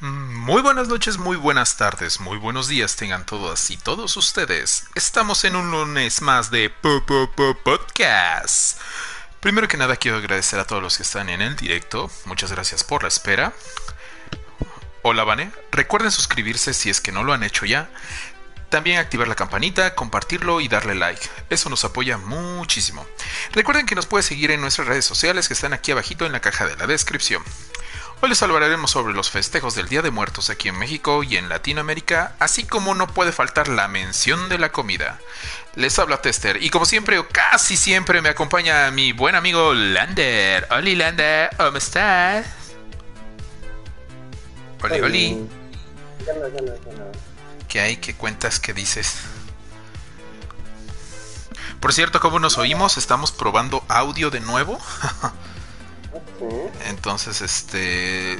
[0.00, 4.86] Muy buenas noches, muy buenas tardes, muy buenos días tengan todas y todos ustedes.
[4.94, 6.70] Estamos en un lunes más de
[7.64, 8.80] Podcast.
[9.40, 12.12] Primero que nada quiero agradecer a todos los que están en el directo.
[12.26, 13.52] Muchas gracias por la espera.
[15.02, 15.50] Hola, Vane.
[15.72, 17.90] Recuerden suscribirse si es que no lo han hecho ya.
[18.68, 21.28] También activar la campanita, compartirlo y darle like.
[21.50, 23.04] Eso nos apoya muchísimo.
[23.50, 26.40] Recuerden que nos puede seguir en nuestras redes sociales que están aquí abajito en la
[26.40, 27.42] caja de la descripción.
[28.20, 31.48] Hoy les hablaremos sobre los festejos del Día de Muertos aquí en México y en
[31.48, 35.20] Latinoamérica, así como no puede faltar la mención de la comida.
[35.76, 40.66] Les habla Tester y como siempre o casi siempre me acompaña mi buen amigo Lander.
[40.68, 42.46] Hola Lander, ¿cómo estás?
[44.82, 45.36] Hola, hola.
[47.68, 47.98] ¿Qué hay?
[47.98, 48.58] ¿Qué cuentas?
[48.58, 49.14] ¿Qué dices?
[51.78, 52.98] Por cierto, ¿cómo nos oímos?
[52.98, 54.76] Estamos probando audio de nuevo.
[56.86, 58.38] Entonces, este.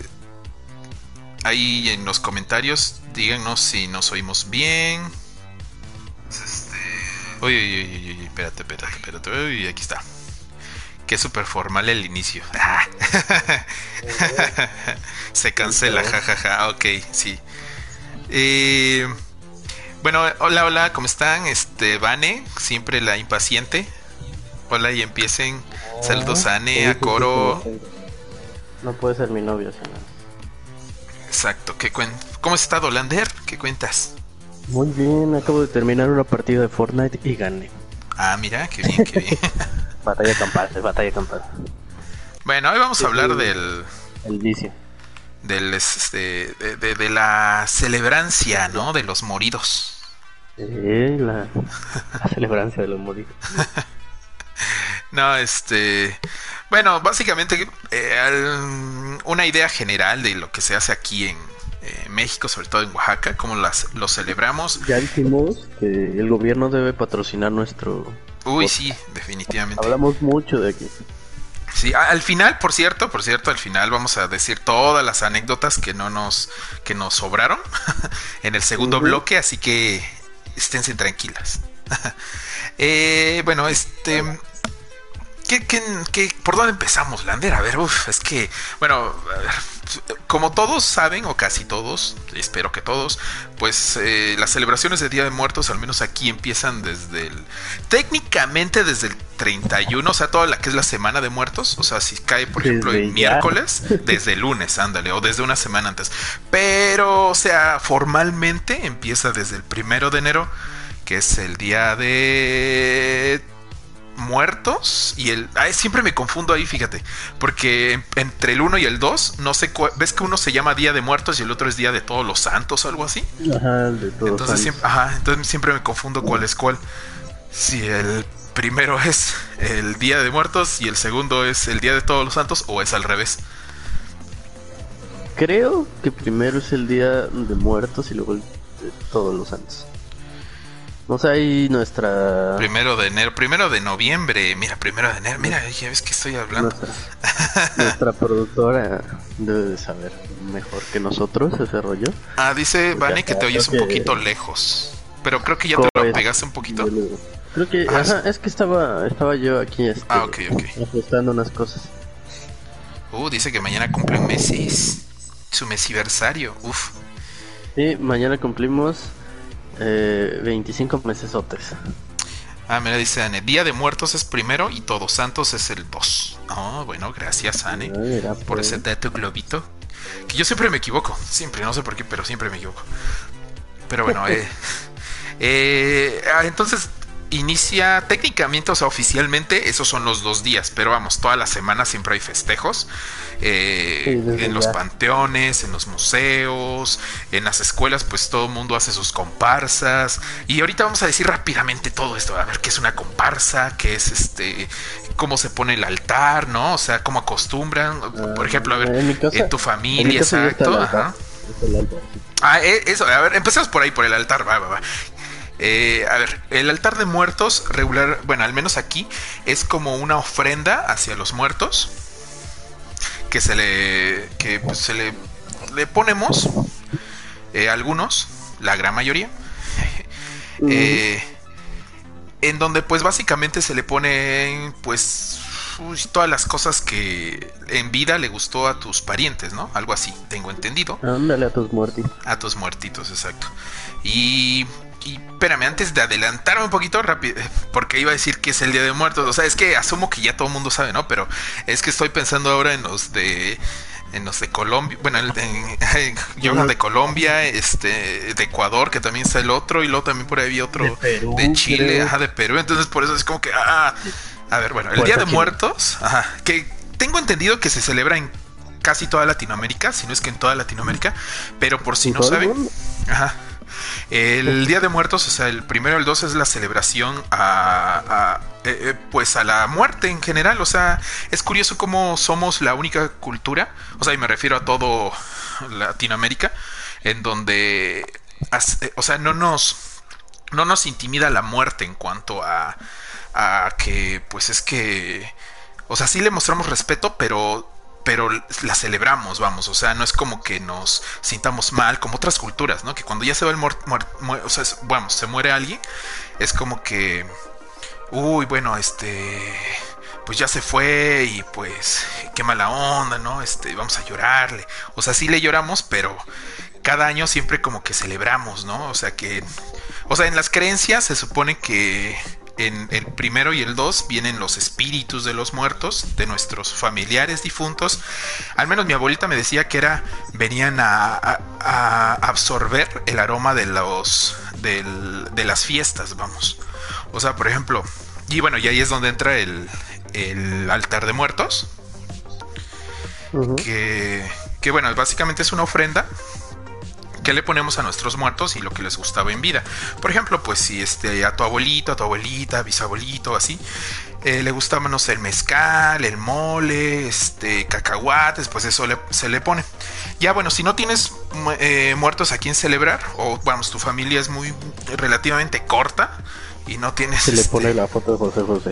[1.44, 5.02] Ahí en los comentarios, díganos si nos oímos bien.
[6.28, 6.76] Este.
[7.40, 9.30] Uy, uy, uy, uy, espérate, espérate, espérate.
[9.30, 10.02] Uy, aquí está.
[11.06, 12.42] Qué súper formal el inicio.
[15.32, 16.68] Se cancela, jajaja.
[16.68, 17.38] Ok, sí.
[18.30, 19.08] Eh,
[20.02, 21.46] bueno, hola, hola, ¿cómo están?
[21.46, 23.86] Este, Vane, siempre la impaciente.
[24.70, 25.60] Hola y empiecen.
[26.02, 27.62] Saludos a Ane, a Coro.
[28.82, 29.72] No puede ser mi novio,
[31.26, 31.76] Exacto.
[31.78, 33.28] ¿Qué cuen ¿Cómo has estado, Lander?
[33.46, 34.14] ¿Qué cuentas?
[34.68, 37.70] Muy bien, acabo de terminar una partida de Fortnite y gané.
[38.16, 39.38] Ah, mira, qué bien, qué bien.
[40.04, 41.42] batalla campal, batalla campal.
[42.44, 43.84] Bueno, hoy vamos a hablar del...
[44.24, 44.72] El vicio
[45.42, 48.92] del este, de, la celebrancia, ¿no?
[48.92, 49.94] De los moridos.
[50.56, 51.46] Sí, la,
[52.34, 53.32] celebrancia de los moridos.
[55.12, 56.18] no, este,
[56.70, 58.58] bueno, básicamente eh,
[59.24, 61.36] una idea general de lo que se hace aquí en
[61.82, 64.80] eh, México, sobre todo en Oaxaca, cómo las lo celebramos.
[64.86, 68.12] Ya dijimos que el gobierno debe patrocinar nuestro.
[68.44, 69.84] Uy, sí, definitivamente.
[69.84, 70.88] Hablamos mucho de aquí.
[71.74, 75.78] Sí, al final, por cierto, por cierto, al final vamos a decir todas las anécdotas
[75.78, 76.50] que no nos,
[76.82, 77.58] que nos sobraron
[78.42, 80.02] en el segundo bloque, así que
[80.56, 81.60] esténse tranquilas.
[82.78, 84.22] eh, bueno, este,
[85.48, 85.82] ¿qué, qué,
[86.12, 87.54] qué, por dónde empezamos, Lander?
[87.54, 89.14] A ver, uf, es que, bueno,
[90.26, 93.18] como todos saben, o casi todos, espero que todos,
[93.58, 97.44] pues eh, las celebraciones de Día de Muertos, al menos aquí, empiezan desde el.
[97.88, 101.82] técnicamente desde el 31, o sea, toda la que es la semana de muertos, o
[101.82, 105.88] sea, si cae, por ejemplo, el miércoles, desde el lunes, ándale, o desde una semana
[105.88, 106.12] antes.
[106.50, 110.48] Pero, o sea, formalmente empieza desde el primero de enero,
[111.06, 113.42] que es el día de
[114.18, 115.48] muertos y el...
[115.72, 117.02] siempre me confundo ahí, fíjate.
[117.38, 120.92] Porque entre el 1 y el 2, no sé, ves que uno se llama Día
[120.92, 123.24] de Muertos y el otro es Día de Todos los Santos o algo así.
[123.54, 126.78] Ajá, de todos entonces, siempre, ajá, entonces siempre me confundo cuál es cuál.
[127.50, 128.24] Si el
[128.54, 132.34] primero es el Día de Muertos y el segundo es el Día de Todos los
[132.34, 133.38] Santos o es al revés.
[135.36, 139.86] Creo que primero es el Día de Muertos y luego el de Todos los Santos.
[141.08, 142.56] No sé, ahí nuestra...
[142.58, 146.34] Primero de enero, primero de noviembre, mira, primero de enero, mira, ya ves que estoy
[146.34, 146.74] hablando.
[147.78, 149.02] Nuestra, productora
[149.38, 150.12] debe de saber
[150.52, 152.12] mejor que nosotros ese rollo.
[152.36, 154.92] Ah, dice pues Vane que te oyes un poquito lejos,
[155.24, 156.86] pero creo que ya te lo pegaste un poquito.
[157.54, 160.62] Creo que, ajá, es que estaba, estaba yo aquí este, ah, ok, ok.
[160.82, 161.84] ajustando unas cosas.
[163.12, 165.06] Uh, dice que mañana cumple un mes,
[165.50, 166.90] su mesiversario, uf.
[167.74, 169.04] Sí, mañana cumplimos
[169.80, 171.74] eh, 25 meses o tres.
[172.68, 176.38] Ah, mira, dice Anne, Día de Muertos es primero y Todos Santos es el 2.
[176.50, 177.90] Oh, bueno, gracias, Anne,
[178.28, 178.66] ah, por pues.
[178.66, 179.64] ese dato globito.
[180.26, 182.82] Que yo siempre me equivoco, siempre, no sé por qué, pero siempre me equivoco.
[183.88, 184.46] Pero bueno, eh,
[185.40, 186.90] eh, ah, entonces
[187.30, 191.84] inicia técnicamente, o sea, oficialmente, esos son los dos días, pero vamos, toda la semana
[191.84, 192.88] siempre hay festejos.
[193.40, 196.98] Eh, en los panteones, en los museos,
[197.30, 200.20] en las escuelas, pues todo el mundo hace sus comparsas.
[200.48, 203.94] Y ahorita vamos a decir rápidamente todo esto, a ver qué es una comparsa, qué
[203.94, 204.68] es este,
[205.16, 206.74] cómo se pone el altar, ¿no?
[206.74, 210.88] O sea, cómo acostumbran, por ah, ejemplo, a ver, en, tu familia, exacto.
[212.40, 214.80] Ah, eh, eso, a ver, empecemos por ahí, por el altar, va, va, va.
[215.58, 219.06] Eh, a ver, el altar de muertos regular, bueno, al menos aquí,
[219.44, 221.90] es como una ofrenda hacia los muertos
[223.30, 225.14] que se le, que pues, se le,
[225.74, 226.48] le ponemos
[227.54, 228.28] eh, algunos,
[228.60, 229.28] la gran mayoría,
[230.68, 231.22] eh,
[232.40, 235.40] en donde pues básicamente se le pone pues
[236.12, 239.70] todas las cosas que en vida le gustó a tus parientes, ¿no?
[239.74, 240.98] Algo así, tengo entendido.
[241.02, 242.10] Ándale a tus muertitos.
[242.24, 243.48] A tus muertitos, exacto.
[244.02, 244.66] Y
[245.08, 247.40] y espérame, antes de adelantarme un poquito rápido,
[247.72, 250.10] porque iba a decir que es el Día de Muertos, o sea, es que asumo
[250.10, 251.08] que ya todo el mundo sabe, ¿no?
[251.08, 251.26] Pero
[251.66, 253.58] es que estoy pensando ahora en los de
[254.12, 255.28] en los de Colombia, bueno, en,
[256.36, 260.40] yo de Colombia, este, de Ecuador, que también está el otro, y luego también por
[260.40, 263.94] ahí había otro de, Chile, ajá, de Perú, entonces por eso es como que, ah,
[264.50, 266.66] a ver, bueno, el Día de Muertos, ajá, que
[266.96, 268.30] tengo entendido que se celebra en
[268.80, 271.14] casi toda Latinoamérica, si no es que en toda Latinoamérica,
[271.60, 272.54] pero por si no saben,
[273.08, 273.34] ajá,
[274.10, 278.78] el Día de Muertos, o sea, el primero el dos es la celebración a, eh,
[278.80, 280.60] eh, pues a la muerte en general.
[280.60, 284.64] O sea, es curioso cómo somos la única cultura, o sea, y me refiero a
[284.64, 285.12] todo
[285.70, 286.52] Latinoamérica,
[287.02, 290.02] en donde, eh, o sea, no nos,
[290.52, 292.76] no nos intimida la muerte en cuanto a,
[293.34, 295.32] a que, pues es que,
[295.88, 297.70] o sea, sí le mostramos respeto, pero
[298.08, 298.30] pero
[298.62, 302.82] la celebramos, vamos, o sea, no es como que nos sintamos mal como otras culturas,
[302.82, 302.94] ¿no?
[302.94, 303.84] Que cuando ya se va el muerto,
[304.42, 305.78] o sea, vamos, se muere alguien,
[306.38, 307.26] es como que,
[308.10, 309.54] uy, bueno, este,
[310.24, 313.42] pues ya se fue y pues qué mala onda, ¿no?
[313.42, 316.16] Este, vamos a llorarle, o sea, sí le lloramos, pero
[316.82, 318.86] cada año siempre como que celebramos, ¿no?
[318.88, 319.44] O sea que,
[320.08, 322.18] o sea, en las creencias se supone que
[322.58, 327.42] en el primero y el dos vienen los espíritus de los muertos, de nuestros familiares
[327.42, 328.00] difuntos.
[328.56, 331.38] Al menos mi abuelita me decía que era, venían a,
[332.20, 336.58] absorber el aroma de los, de las fiestas, vamos.
[337.12, 337.82] O sea, por ejemplo,
[338.28, 339.68] y bueno, y ahí es donde entra el,
[340.12, 341.68] el altar de muertos.
[343.56, 344.26] que,
[344.60, 346.06] que bueno, básicamente es una ofrenda
[347.28, 349.62] qué le ponemos a nuestros muertos y lo que les gustaba en vida.
[350.00, 353.60] Por ejemplo, pues si este, a tu abuelito, a tu abuelita, bisabuelito, así,
[354.24, 359.42] eh, le gustaba, no sé, el mezcal, el mole, este, cacahuates, pues eso se le
[359.42, 359.62] pone.
[360.20, 361.12] Ya bueno, si no tienes
[361.60, 364.54] eh, muertos a quien celebrar, o vamos, tu familia es muy
[364.96, 366.16] relativamente corta
[366.66, 367.24] y no tienes...
[367.24, 368.70] Se le pone este la foto de José José.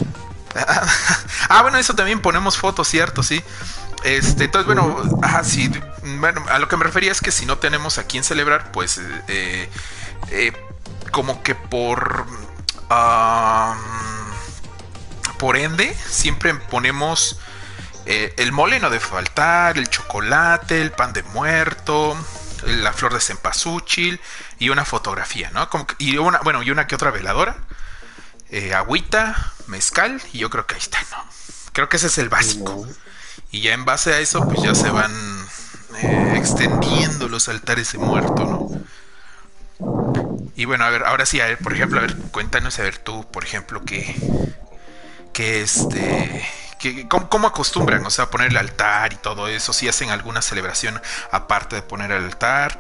[1.51, 3.43] ah, bueno, eso también ponemos fotos, cierto, sí.
[4.05, 5.71] Este, entonces, bueno, ajá, sí,
[6.19, 9.01] bueno, a lo que me refería es que si no tenemos a quién celebrar, pues,
[9.29, 9.69] eh,
[10.31, 10.53] eh,
[11.11, 12.27] como que por,
[15.39, 17.39] por ende, siempre ponemos
[18.05, 22.17] eh, el mole no debe faltar, el chocolate, el pan de muerto,
[22.65, 24.21] la flor de cempasúchil
[24.61, 25.69] y una fotografía, ¿no?
[25.69, 27.57] Como y una, bueno, y una que otra veladora,
[28.75, 31.25] agüita, mezcal y yo creo que ahí está, ¿no?
[31.73, 32.87] Creo que ese es el básico.
[33.51, 35.13] Y ya en base a eso, pues ya se van
[36.03, 38.87] eh, extendiendo los altares de muerto, ¿no?
[40.57, 42.99] Y bueno, a ver, ahora sí, a ver, por ejemplo, a ver, cuéntanos, a ver
[42.99, 44.17] tú, por ejemplo, qué,
[45.33, 46.47] qué este,
[46.79, 51.01] que, cómo, acostumbran, o sea, poner el altar y todo eso, si hacen alguna celebración
[51.31, 52.79] aparte de poner el altar.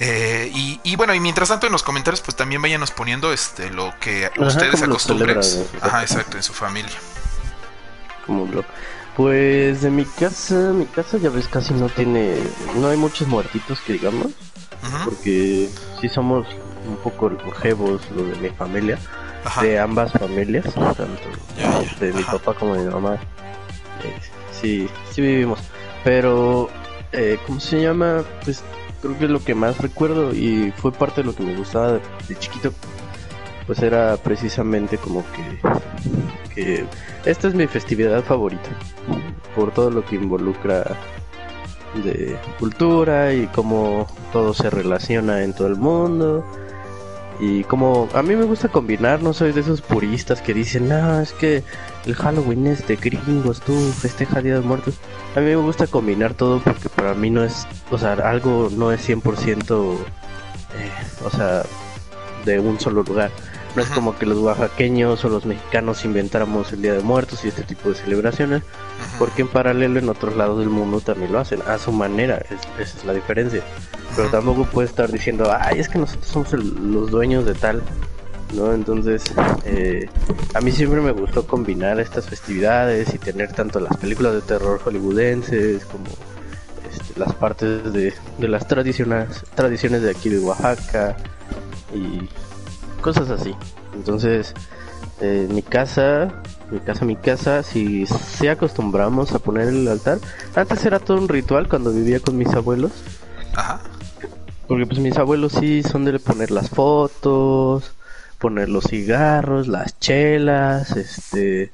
[0.00, 0.50] Eh,
[0.82, 4.30] y, bueno, y mientras tanto en los comentarios, pues también váyanos poniendo este lo que
[4.36, 5.40] ustedes acostumbran.
[5.80, 6.96] Ajá, exacto, en su familia.
[8.26, 8.64] Como lo,
[9.16, 12.36] pues de mi casa, mi casa ya ves casi no tiene,
[12.76, 14.32] no hay muchos muertitos que digamos,
[15.04, 15.68] porque
[16.00, 16.46] sí somos
[16.88, 18.98] un poco longevos lo de mi familia,
[19.60, 21.04] de ambas familias, tanto
[22.00, 23.14] de mi papá como de mi mamá,
[24.02, 24.18] eh,
[24.60, 25.60] sí, sí vivimos,
[26.02, 26.68] pero
[27.12, 28.24] eh, ¿cómo se llama?
[28.44, 28.62] Pues
[29.00, 32.00] creo que es lo que más recuerdo y fue parte de lo que me gustaba
[32.28, 32.72] de chiquito
[33.66, 35.24] pues era precisamente como
[36.54, 36.84] que,
[37.24, 38.68] esta es mi festividad favorita
[39.56, 40.96] por todo lo que involucra
[42.04, 46.44] de cultura y cómo todo se relaciona en todo el mundo
[47.40, 51.20] y como a mí me gusta combinar, no soy de esos puristas que dicen, no,
[51.20, 51.64] es que
[52.06, 54.94] el Halloween es de gringos, tú festeja Día de Muertos.
[55.34, 58.92] A mí me gusta combinar todo porque para mí no es, o sea, algo no
[58.92, 60.90] es 100%, eh,
[61.24, 61.64] o sea,
[62.44, 63.30] de un solo lugar.
[63.74, 67.48] No es como que los oaxaqueños o los mexicanos inventáramos el Día de Muertos y
[67.48, 68.62] este tipo de celebraciones,
[69.18, 72.40] porque en paralelo en otros lados del mundo también lo hacen, a su manera,
[72.78, 73.62] esa es la diferencia.
[74.14, 77.82] Pero tampoco puede estar diciendo, ay, es que nosotros somos los dueños de tal,
[78.54, 78.72] ¿no?
[78.72, 79.24] Entonces,
[79.64, 80.08] eh,
[80.54, 84.78] a mí siempre me gustó combinar estas festividades y tener tanto las películas de terror
[84.84, 86.04] hollywoodenses como
[86.88, 91.16] este, las partes de, de las tradiciones, tradiciones de aquí de Oaxaca
[91.92, 92.28] y
[93.04, 93.54] cosas así.
[93.94, 94.54] Entonces,
[95.20, 100.18] eh, mi casa, mi casa, mi casa, si se acostumbramos a poner el altar.
[100.56, 102.92] Antes era todo un ritual cuando vivía con mis abuelos.
[103.54, 103.82] Ajá.
[104.66, 107.92] Porque pues mis abuelos sí son de poner las fotos,
[108.38, 111.70] poner los cigarros, las chelas, este,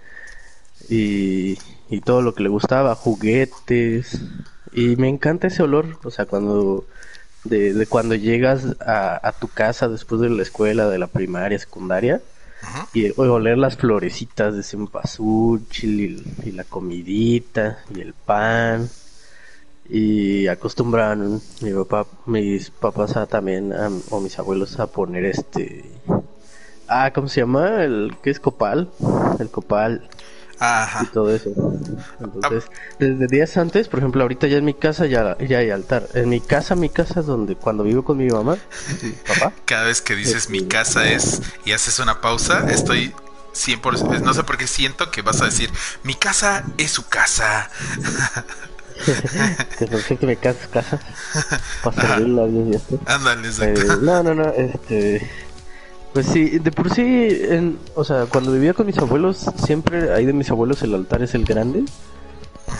[0.89, 1.57] y,
[1.89, 4.21] y todo lo que le gustaba, juguetes.
[4.73, 6.87] Y me encanta ese olor, o sea, cuando
[7.45, 12.21] de, cuando llegas a, tu casa después de la escuela, de la primaria, secundaria,
[12.93, 18.89] y oler las florecitas de cempasúchil y, y la comidita y el pan.
[19.93, 23.73] Y acostumbran mi papá, mis papás también,
[24.11, 25.85] o mis abuelos a poner este...
[26.87, 27.83] Ah, ¿cómo se llama?
[27.85, 28.89] El que es copal.
[29.39, 30.09] El copal.
[30.61, 31.05] Ajá.
[31.05, 31.51] y todo eso.
[32.21, 36.07] Entonces, desde días antes, por ejemplo, ahorita ya en mi casa ya, ya hay altar.
[36.15, 38.59] En mi casa, mi casa es donde cuando vivo con mi mamá,
[39.03, 39.53] mi papá.
[39.65, 43.15] Cada vez que dices mi este, casa es y haces una pausa, estoy
[43.55, 45.71] 100%, no sé por qué siento que vas a decir,
[46.03, 47.71] mi casa es su casa.
[49.79, 51.01] que que me casa casa
[51.83, 53.81] para a Dios Ándale, exacto.
[53.81, 55.27] Eh, no, no, no, este
[56.13, 60.27] pues sí, de por sí, en, o sea, cuando vivía con mis abuelos, siempre ahí
[60.27, 61.85] de mis abuelos el altar es el grande.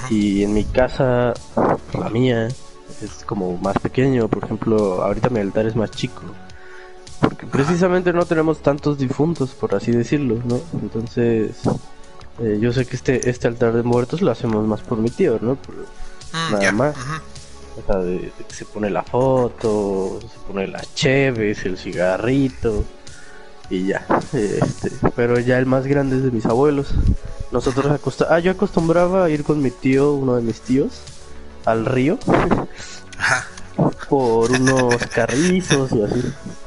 [0.09, 1.35] Y en mi casa,
[1.99, 4.29] la mía, es como más pequeño.
[4.29, 6.23] Por ejemplo, ahorita mi altar es más chico.
[7.21, 10.61] Porque precisamente no tenemos tantos difuntos, por así decirlo, ¿no?
[10.83, 11.61] Entonces,
[12.41, 15.39] eh, yo sé que este, este altar de muertos lo hacemos más por mi tío,
[15.41, 15.55] ¿no?
[16.33, 16.97] Mm, nada más.
[17.79, 22.85] O sea, de, que se pone la foto, se pone las cheves, el cigarrito
[23.71, 24.07] y ya.
[24.33, 26.89] Este, pero ya el más grande es de mis abuelos.
[27.53, 28.37] Nosotros acostumbramos...
[28.37, 31.01] Ah, yo acostumbraba a ir con mi tío, uno de mis tíos,
[31.65, 32.19] al río.
[34.09, 36.23] Por unos carrizos y así.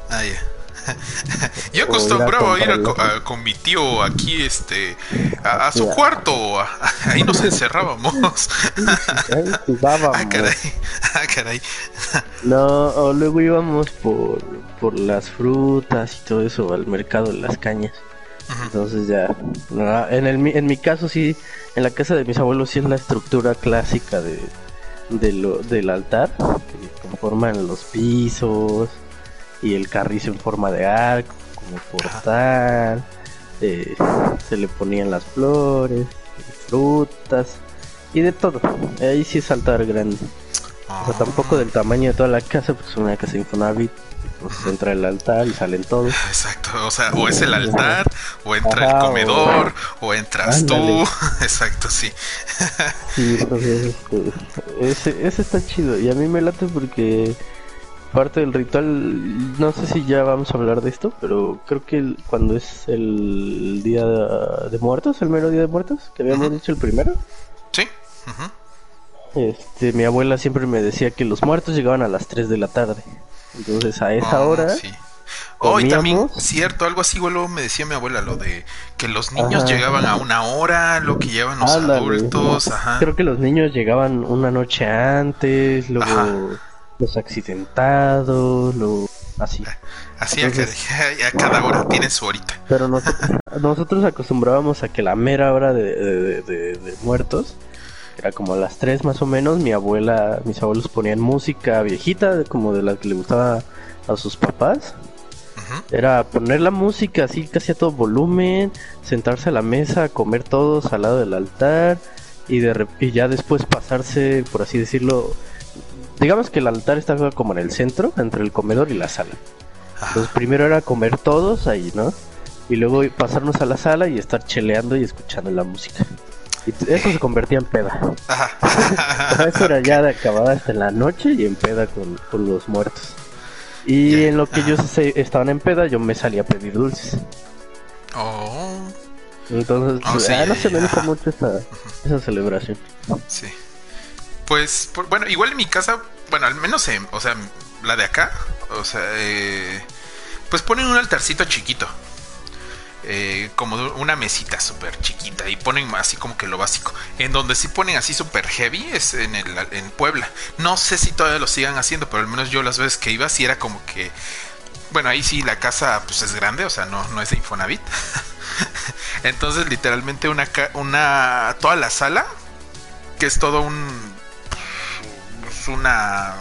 [0.10, 0.52] Ah, ya.
[1.74, 2.84] Yo acostumbraba a ir
[3.24, 4.98] con mi tío aquí, este,
[5.44, 6.60] a, su cuarto.
[7.06, 8.13] ahí nos encerrábamos.
[9.84, 10.56] ah, caray.
[11.13, 11.62] Ah, caray.
[12.44, 14.44] No, luego íbamos por,
[14.80, 17.94] por las frutas y todo eso al mercado de las cañas.
[18.66, 19.36] Entonces ya,
[20.10, 21.36] en, el, en mi caso sí,
[21.75, 24.40] en la casa de mis abuelos sí es la estructura clásica de,
[25.10, 28.90] de lo, del altar, que conforman los pisos,
[29.63, 33.03] y el carrizo en forma de arco, como portal.
[33.62, 33.96] Eh,
[34.48, 36.05] se le ponían las flores,
[36.67, 37.55] frutas
[38.13, 38.60] y de todo.
[39.01, 40.17] Ahí sí es altar grande.
[40.88, 43.91] O sea, tampoco del tamaño de toda la casa, pues es una casa Infonavit.
[44.41, 46.13] Pues entra el altar y salen todos.
[46.27, 48.05] Exacto, o sea, o es el altar,
[48.43, 50.75] o entra el comedor, o, entras tú.
[51.41, 52.12] Exacto, sí.
[53.15, 53.96] sí, entonces,
[54.82, 55.98] este, ese, ese está chido.
[55.98, 57.36] Y a mí me late porque
[58.13, 62.15] parte del ritual, no sé si ya vamos a hablar de esto, pero creo que
[62.27, 66.77] cuando es el día de, muertos, el mero día de muertos, que habíamos dicho el
[66.77, 67.13] primero.
[67.72, 67.88] Sí.
[69.36, 72.67] Este, mi abuela siempre me decía que los muertos llegaban a las 3 de la
[72.67, 73.03] tarde.
[73.58, 74.89] Entonces a esa ah, hora sí.
[75.60, 78.65] Oh, también, cierto, algo así, luego me decía mi abuela, lo de
[78.98, 83.00] que los niños llegaban a una hora, lo que llevan los adultos, ajá.
[83.00, 86.58] Creo que los niños llegaban una noche antes, luego
[87.00, 89.08] los accidentados, lo
[89.40, 89.64] así.
[90.20, 90.52] Así a,
[91.32, 92.62] cada hora, tiene su horita.
[92.68, 92.88] Pero
[93.62, 97.56] nosotros, acostumbrábamos a que la mera hora de, muertos,
[98.18, 102.44] era como a las 3 más o menos, mi abuela, mis abuelos ponían música viejita,
[102.46, 103.64] como de la que le gustaba
[104.08, 104.96] a sus papás.
[105.92, 108.72] Era poner la música así casi a todo volumen,
[109.02, 111.98] sentarse a la mesa, comer todos al lado del altar
[112.48, 115.34] y, de, y ya después pasarse, por así decirlo,
[116.20, 119.32] digamos que el altar estaba como en el centro, entre el comedor y la sala.
[120.08, 122.13] Entonces primero era comer todos ahí, ¿no?
[122.70, 126.05] Y luego pasarnos a la sala y estar cheleando y escuchando la música.
[126.65, 128.00] Y eso se convertía en peda.
[129.48, 133.13] eso era ya de acabada hasta en la noche y en peda con, los muertos.
[133.86, 137.17] Y en lo que ellos estaban en peda, yo me salía a pedir dulces.
[138.15, 138.77] Oh.
[139.50, 141.60] Entonces, oh, ah, no se me gusta mucho esa,
[142.05, 142.77] esa celebración.
[143.27, 143.48] Sí.
[144.53, 147.36] Pues, bueno, igual en mi casa, bueno, al menos, en, o sea,
[147.81, 148.31] la de acá,
[148.69, 149.83] o sea, eh,
[150.51, 151.88] pues ponen un altarcito chiquito.
[153.03, 156.93] Eh, como una mesita súper chiquita y ponen así como que lo básico.
[157.17, 160.29] En donde sí ponen así súper heavy es en, el, en Puebla.
[160.60, 163.29] No sé si todavía lo sigan haciendo, pero al menos yo las veces que iba
[163.29, 164.12] sí era como que...
[164.91, 167.81] Bueno, ahí sí la casa pues es grande, o sea, no, no es de Infonavit.
[169.24, 171.55] Entonces literalmente una, una...
[171.60, 172.27] Toda la sala,
[173.17, 174.12] que es todo un
[175.67, 176.34] una.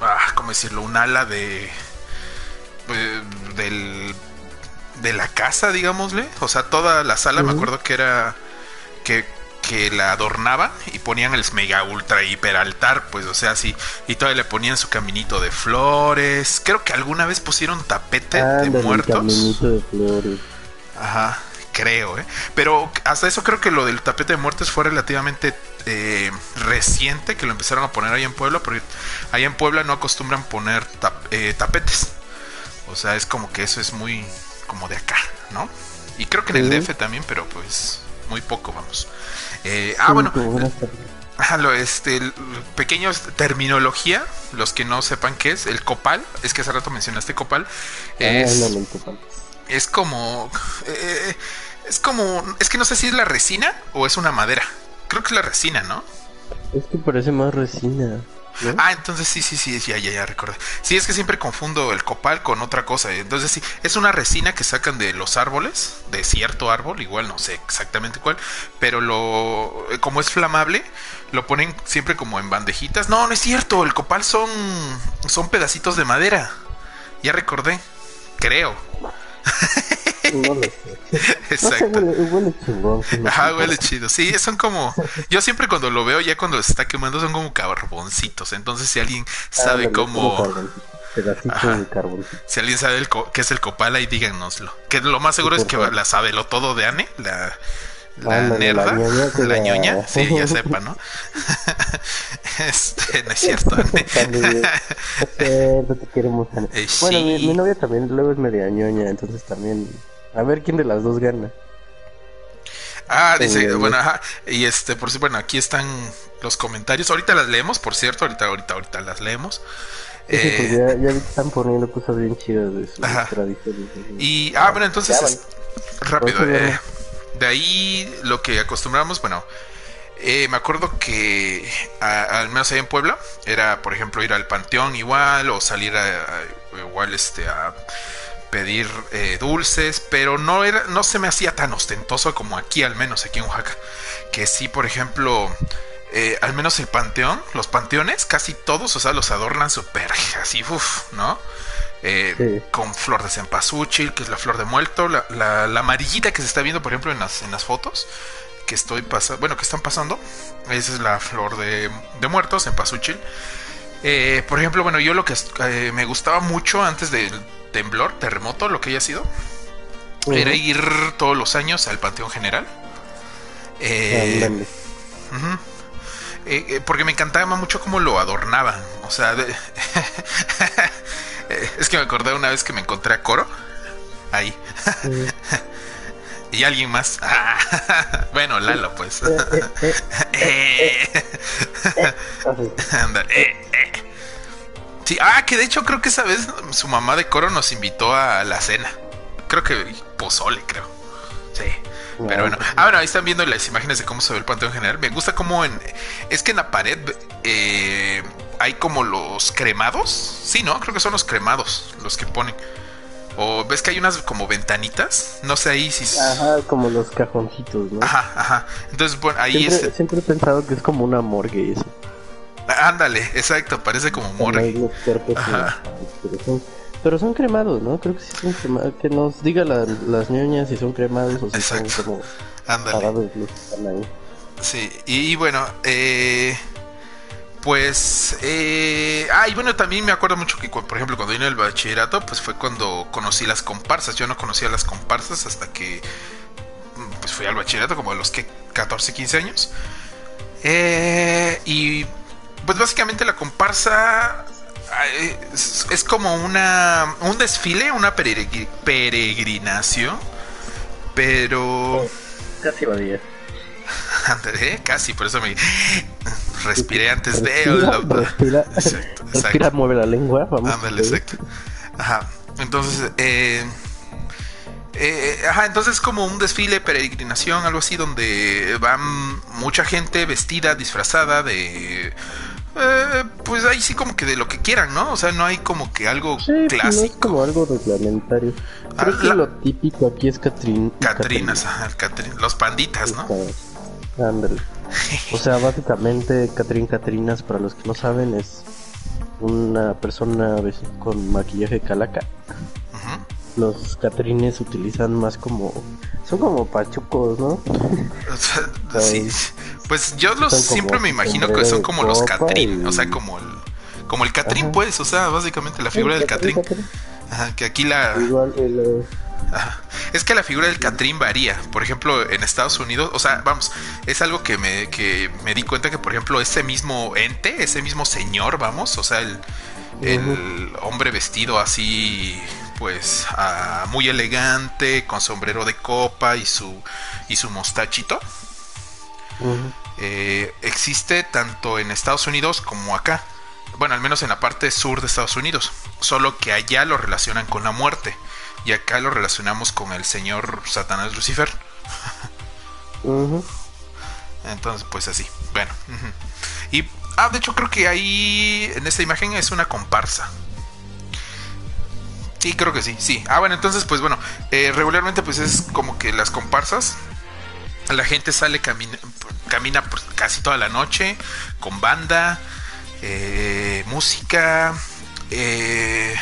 [0.00, 0.82] Ah, ¿Cómo decirlo?
[0.82, 1.70] Un ala de.
[2.88, 3.22] Eh,
[3.56, 4.14] del.
[5.00, 6.28] De la casa, digámosle.
[6.40, 8.36] O sea, toda la sala, me acuerdo que era.
[9.04, 9.24] Que,
[9.62, 13.74] que la adornaban y ponían el mega ultra hiper altar, pues, o sea, así.
[14.06, 16.60] Y todavía le ponían su caminito de flores.
[16.64, 19.60] Creo que alguna vez pusieron tapete de muertos.
[19.60, 20.40] de flores.
[21.00, 21.38] Ajá
[21.72, 22.24] creo, ¿eh?
[22.54, 25.52] Pero hasta eso creo que lo del tapete de muertes fue relativamente
[25.86, 28.82] eh, reciente que lo empezaron a poner ahí en Puebla, porque
[29.32, 30.86] ahí en Puebla no acostumbran poner
[31.30, 32.08] eh, tapetes.
[32.88, 34.24] O sea, es como que eso es muy
[34.66, 35.16] como de acá,
[35.50, 35.68] ¿no?
[36.18, 39.08] Y creo que en el DF también, pero pues muy poco, vamos.
[39.64, 40.32] Eh, ah, bueno.
[41.58, 42.20] lo, este,
[42.74, 47.34] pequeños terminología, los que no sepan qué es, el copal, es que hace rato mencionaste
[47.34, 48.62] copal, ah, es,
[49.68, 50.50] es como,
[50.86, 51.36] eh,
[51.88, 54.62] es como, es que no sé si es la resina o es una madera,
[55.12, 56.02] creo que es la resina, ¿no?
[56.72, 58.18] Es que parece más resina.
[58.78, 60.56] Ah, entonces sí, sí, sí, ya, ya, ya recordé.
[60.80, 63.12] Sí, es que siempre confundo el copal con otra cosa.
[63.12, 67.38] Entonces sí, es una resina que sacan de los árboles, de cierto árbol, igual no
[67.38, 68.38] sé exactamente cuál,
[68.78, 70.82] pero lo, como es flamable,
[71.30, 73.10] lo ponen siempre como en bandejitas.
[73.10, 74.48] No, no es cierto, el copal son,
[75.26, 76.50] son pedacitos de madera.
[77.22, 77.78] Ya recordé,
[78.38, 78.74] creo.
[80.32, 80.98] No lo sé.
[81.50, 81.98] Exacto.
[81.98, 82.54] huele.
[83.28, 84.08] Ajá, huele chido.
[84.08, 84.94] Sí, son como.
[85.28, 88.52] Yo siempre cuando lo veo, ya cuando se está quemando, son como carboncitos.
[88.52, 90.42] Entonces, si alguien sabe cómo.
[92.46, 94.74] Si alguien sabe qué es el copal, ahí díganoslo.
[94.88, 97.52] Que lo más seguro es que la sabe lo todo de Anne, la,
[98.18, 100.96] la nerda, la ñoña, sí, ya sepa, ¿no?
[102.68, 103.76] este, no es cierto.
[103.76, 103.84] no
[105.96, 109.88] te queremos, eh, bueno, mi, novia también luego es media ñoña, entonces también
[110.34, 111.50] a ver quién de las dos gana.
[113.08, 115.86] Ah, dice, bueno, ajá, y este, por si, bueno, aquí están
[116.42, 117.10] los comentarios.
[117.10, 119.60] Ahorita las leemos, por cierto, ahorita, ahorita, ahorita las leemos.
[120.28, 123.88] Eh, ya, están poniendo cosas bien chidas de sus tradiciones.
[124.18, 125.40] Y, ah, bueno, entonces,
[126.00, 126.78] rápido, eh,
[127.34, 129.44] de ahí lo que acostumbramos, bueno,
[130.18, 131.68] eh, me acuerdo que
[132.00, 136.42] al menos ahí en Puebla era, por ejemplo, ir al panteón igual o salir a,
[136.78, 137.74] igual este a
[138.50, 142.94] pedir eh, dulces, pero no era, no se me hacía tan ostentoso como aquí, al
[142.94, 143.74] menos aquí en Oaxaca.
[144.30, 145.50] Que sí, por ejemplo,
[146.12, 150.62] eh, al menos el panteón, los panteones, casi todos, o sea, los adornan súper así,
[150.68, 151.38] uff, ¿no?
[152.04, 156.42] Eh, con flor de cempasúchil, que es la flor de muerto, la, la, amarillita que
[156.42, 158.08] se está viendo, por ejemplo, en las, en las fotos
[158.66, 160.18] que estoy pasando, bueno, que están pasando,
[160.68, 163.16] esa es la flor de, de muertos, cempasúchil.
[164.48, 165.34] por ejemplo, bueno, yo lo que
[165.92, 167.30] me gustaba mucho antes del
[167.72, 169.24] temblor, terremoto, lo que haya sido,
[170.30, 170.80] era ir
[171.16, 172.66] todos los años al Panteón General.
[173.80, 174.64] Eh,
[176.46, 178.80] eh, eh, porque me encantaba mucho cómo lo adornaban.
[179.04, 179.34] O sea,
[181.78, 183.46] es que me acordé una vez que me encontré a Coro
[184.32, 184.54] ahí.
[186.52, 187.18] y alguien más.
[188.32, 189.22] bueno, Lalo, pues.
[195.04, 198.14] Sí, ah, que de hecho creo que esa vez su mamá de coro nos invitó
[198.14, 198.90] a la cena.
[199.48, 200.88] Creo que pozole, creo.
[201.52, 201.64] Sí.
[202.28, 204.72] Pero bueno, ah, bueno, ahí están viendo las imágenes de cómo se ve el panteón
[204.72, 204.98] general.
[204.98, 205.72] Me gusta como en.
[206.30, 206.98] Es que en la pared
[207.44, 208.22] eh,
[208.58, 210.10] hay como los cremados.
[210.10, 210.78] Sí, ¿no?
[210.80, 212.54] Creo que son los cremados los que ponen.
[213.36, 215.40] O ves que hay unas como ventanitas.
[215.42, 216.18] No sé ahí si.
[216.18, 218.02] Ajá, como los cajoncitos, ¿no?
[218.02, 218.66] Ajá, ajá.
[218.90, 219.94] Entonces, bueno, ahí siempre, es.
[219.94, 221.84] Siempre he pensado que es como una morgue eso.
[222.68, 224.90] Ándale, exacto, parece como morgue.
[227.02, 227.98] Pero, son, cremados, ¿no?
[227.98, 228.92] Creo que sí son cremados.
[229.00, 232.20] Que nos diga las ñoñas si son cremados o si son como
[232.66, 233.30] Ándale.
[234.60, 236.56] Sí, y, bueno, eh,
[237.62, 241.54] pues, eh, ah, y bueno, también me acuerdo mucho que, por ejemplo, cuando vine al
[241.54, 244.16] bachillerato, pues fue cuando conocí las comparsas.
[244.16, 246.00] Yo no conocía las comparsas hasta que,
[247.20, 249.70] pues fui al bachillerato, como a los que 14, 15 años.
[250.64, 252.04] Eh, y
[252.66, 254.44] pues básicamente la comparsa
[255.52, 260.16] es, como una un desfile, una peregrinación,
[261.14, 262.06] pero
[262.62, 262.96] casi va
[264.60, 264.80] ¿eh?
[264.84, 265.56] casi, por eso me
[266.64, 267.64] respiré antes de
[268.08, 268.64] respira,
[269.32, 270.72] respira, mueve la lengua, vamos.
[270.72, 271.36] Ándale, exacto.
[271.98, 272.28] Ajá.
[272.58, 273.64] Entonces, eh,
[274.94, 279.00] eh, ajá, entonces como un desfile, peregrinación, algo así, donde van
[279.54, 282.12] mucha gente vestida, disfrazada de
[282.76, 285.12] eh, pues ahí sí como que de lo que quieran, ¿no?
[285.12, 286.66] O sea, no hay como que algo clásico.
[286.68, 288.52] Pues no es como algo reglamentario.
[288.96, 291.66] Creo que lo típico aquí es Catrin Catrinas,
[292.40, 293.26] los panditas, ¿no?
[294.24, 294.60] Ándale.
[295.32, 298.62] o sea, básicamente Catrín Catrinas, para los que no saben, es
[299.40, 300.56] una persona
[300.98, 302.20] con maquillaje calaca.
[303.56, 305.74] Los Catrines utilizan más como
[306.24, 307.60] son como pachucos, ¿no?
[309.00, 309.28] sí.
[309.92, 313.44] Pues yo los siempre me imagino que son como los Catrín, o sea, como el
[314.06, 316.58] como el Catrín, pues, o sea, básicamente la figura del Catrín.
[317.30, 319.04] Ajá, que aquí la igual el,
[320.14, 321.60] Es que la figura del Catrín varía.
[321.70, 323.70] Por ejemplo, en Estados Unidos, o sea, vamos,
[324.06, 327.82] es algo que me, que me di cuenta que, por ejemplo, ese mismo ente, ese
[327.82, 329.38] mismo señor, vamos, o sea, el,
[330.00, 332.40] el hombre vestido así,
[332.78, 333.26] pues,
[333.88, 336.82] muy elegante, con sombrero de copa y su,
[337.28, 338.18] y su mostachito.
[340.04, 343.22] Eh, existe tanto en Estados Unidos como acá.
[343.78, 345.70] Bueno, al menos en la parte sur de Estados Unidos.
[346.00, 348.16] Solo que allá lo relacionan con la muerte.
[348.64, 351.48] Y acá lo relacionamos con el señor Satanás Lucifer.
[354.44, 355.24] Entonces, pues así.
[355.52, 355.70] Bueno.
[356.72, 360.28] Y, ah, de hecho creo que ahí, en esta imagen es una comparsa.
[362.40, 363.22] Sí, creo que sí, sí.
[363.28, 364.18] Ah, bueno, entonces, pues bueno,
[364.50, 366.96] eh, regularmente pues es como que las comparsas,
[367.90, 368.98] la gente sale, camina,
[369.48, 371.16] camina casi toda la noche
[371.60, 372.38] con banda,
[373.02, 374.74] eh, música,
[375.30, 376.14] eh,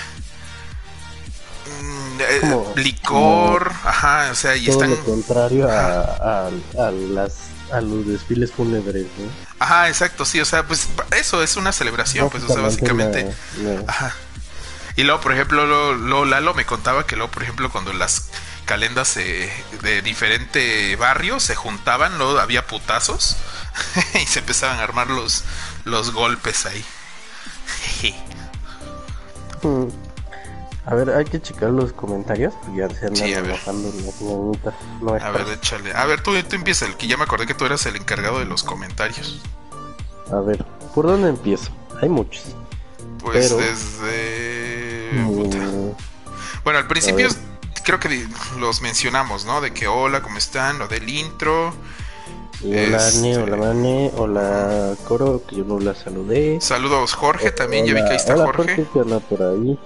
[1.67, 7.37] mm, eh, licor, ajá, o sea, y todo lo contrario a, a, las
[7.73, 9.31] a los desfiles fúnebres, ¿no?
[9.59, 13.31] Ajá, exacto, sí, o sea, pues eso es una celebración, pues, o sea, básicamente,
[13.87, 14.15] ajá.
[14.97, 18.29] Y luego, por ejemplo, lo, Lalo me contaba que luego, por ejemplo, cuando las
[18.65, 23.37] calendas de diferente barrio se juntaban, luego había putazos
[24.23, 25.45] y se empezaban a armar los,
[25.85, 26.85] los golpes ahí.
[29.63, 29.89] Hmm.
[30.87, 32.55] A ver, hay que checar los comentarios.
[32.75, 33.61] Ya se andan sí, a ver.
[33.69, 35.93] No a ver, échale.
[35.93, 38.39] A ver, tú, tú empieza, el que ya me acordé que tú eras el encargado
[38.39, 39.41] de los comentarios.
[40.33, 41.71] A ver, ¿por dónde empiezo?
[42.01, 42.57] Hay muchos.
[43.23, 45.11] Pues desde.
[45.13, 45.93] Mm.
[46.65, 47.29] Bueno, al principio
[47.99, 48.29] creo que
[48.61, 49.61] los mencionamos, ¿no?
[49.61, 50.79] De que hola, ¿cómo están?
[50.79, 51.75] Lo del intro.
[52.63, 53.37] Hola este...
[53.37, 56.61] hola Mane, hola Coro, que yo no la saludé.
[56.61, 58.87] Saludos Jorge también, ya vi que ahí está Jorge.
[58.93, 59.79] Jorge por ahí.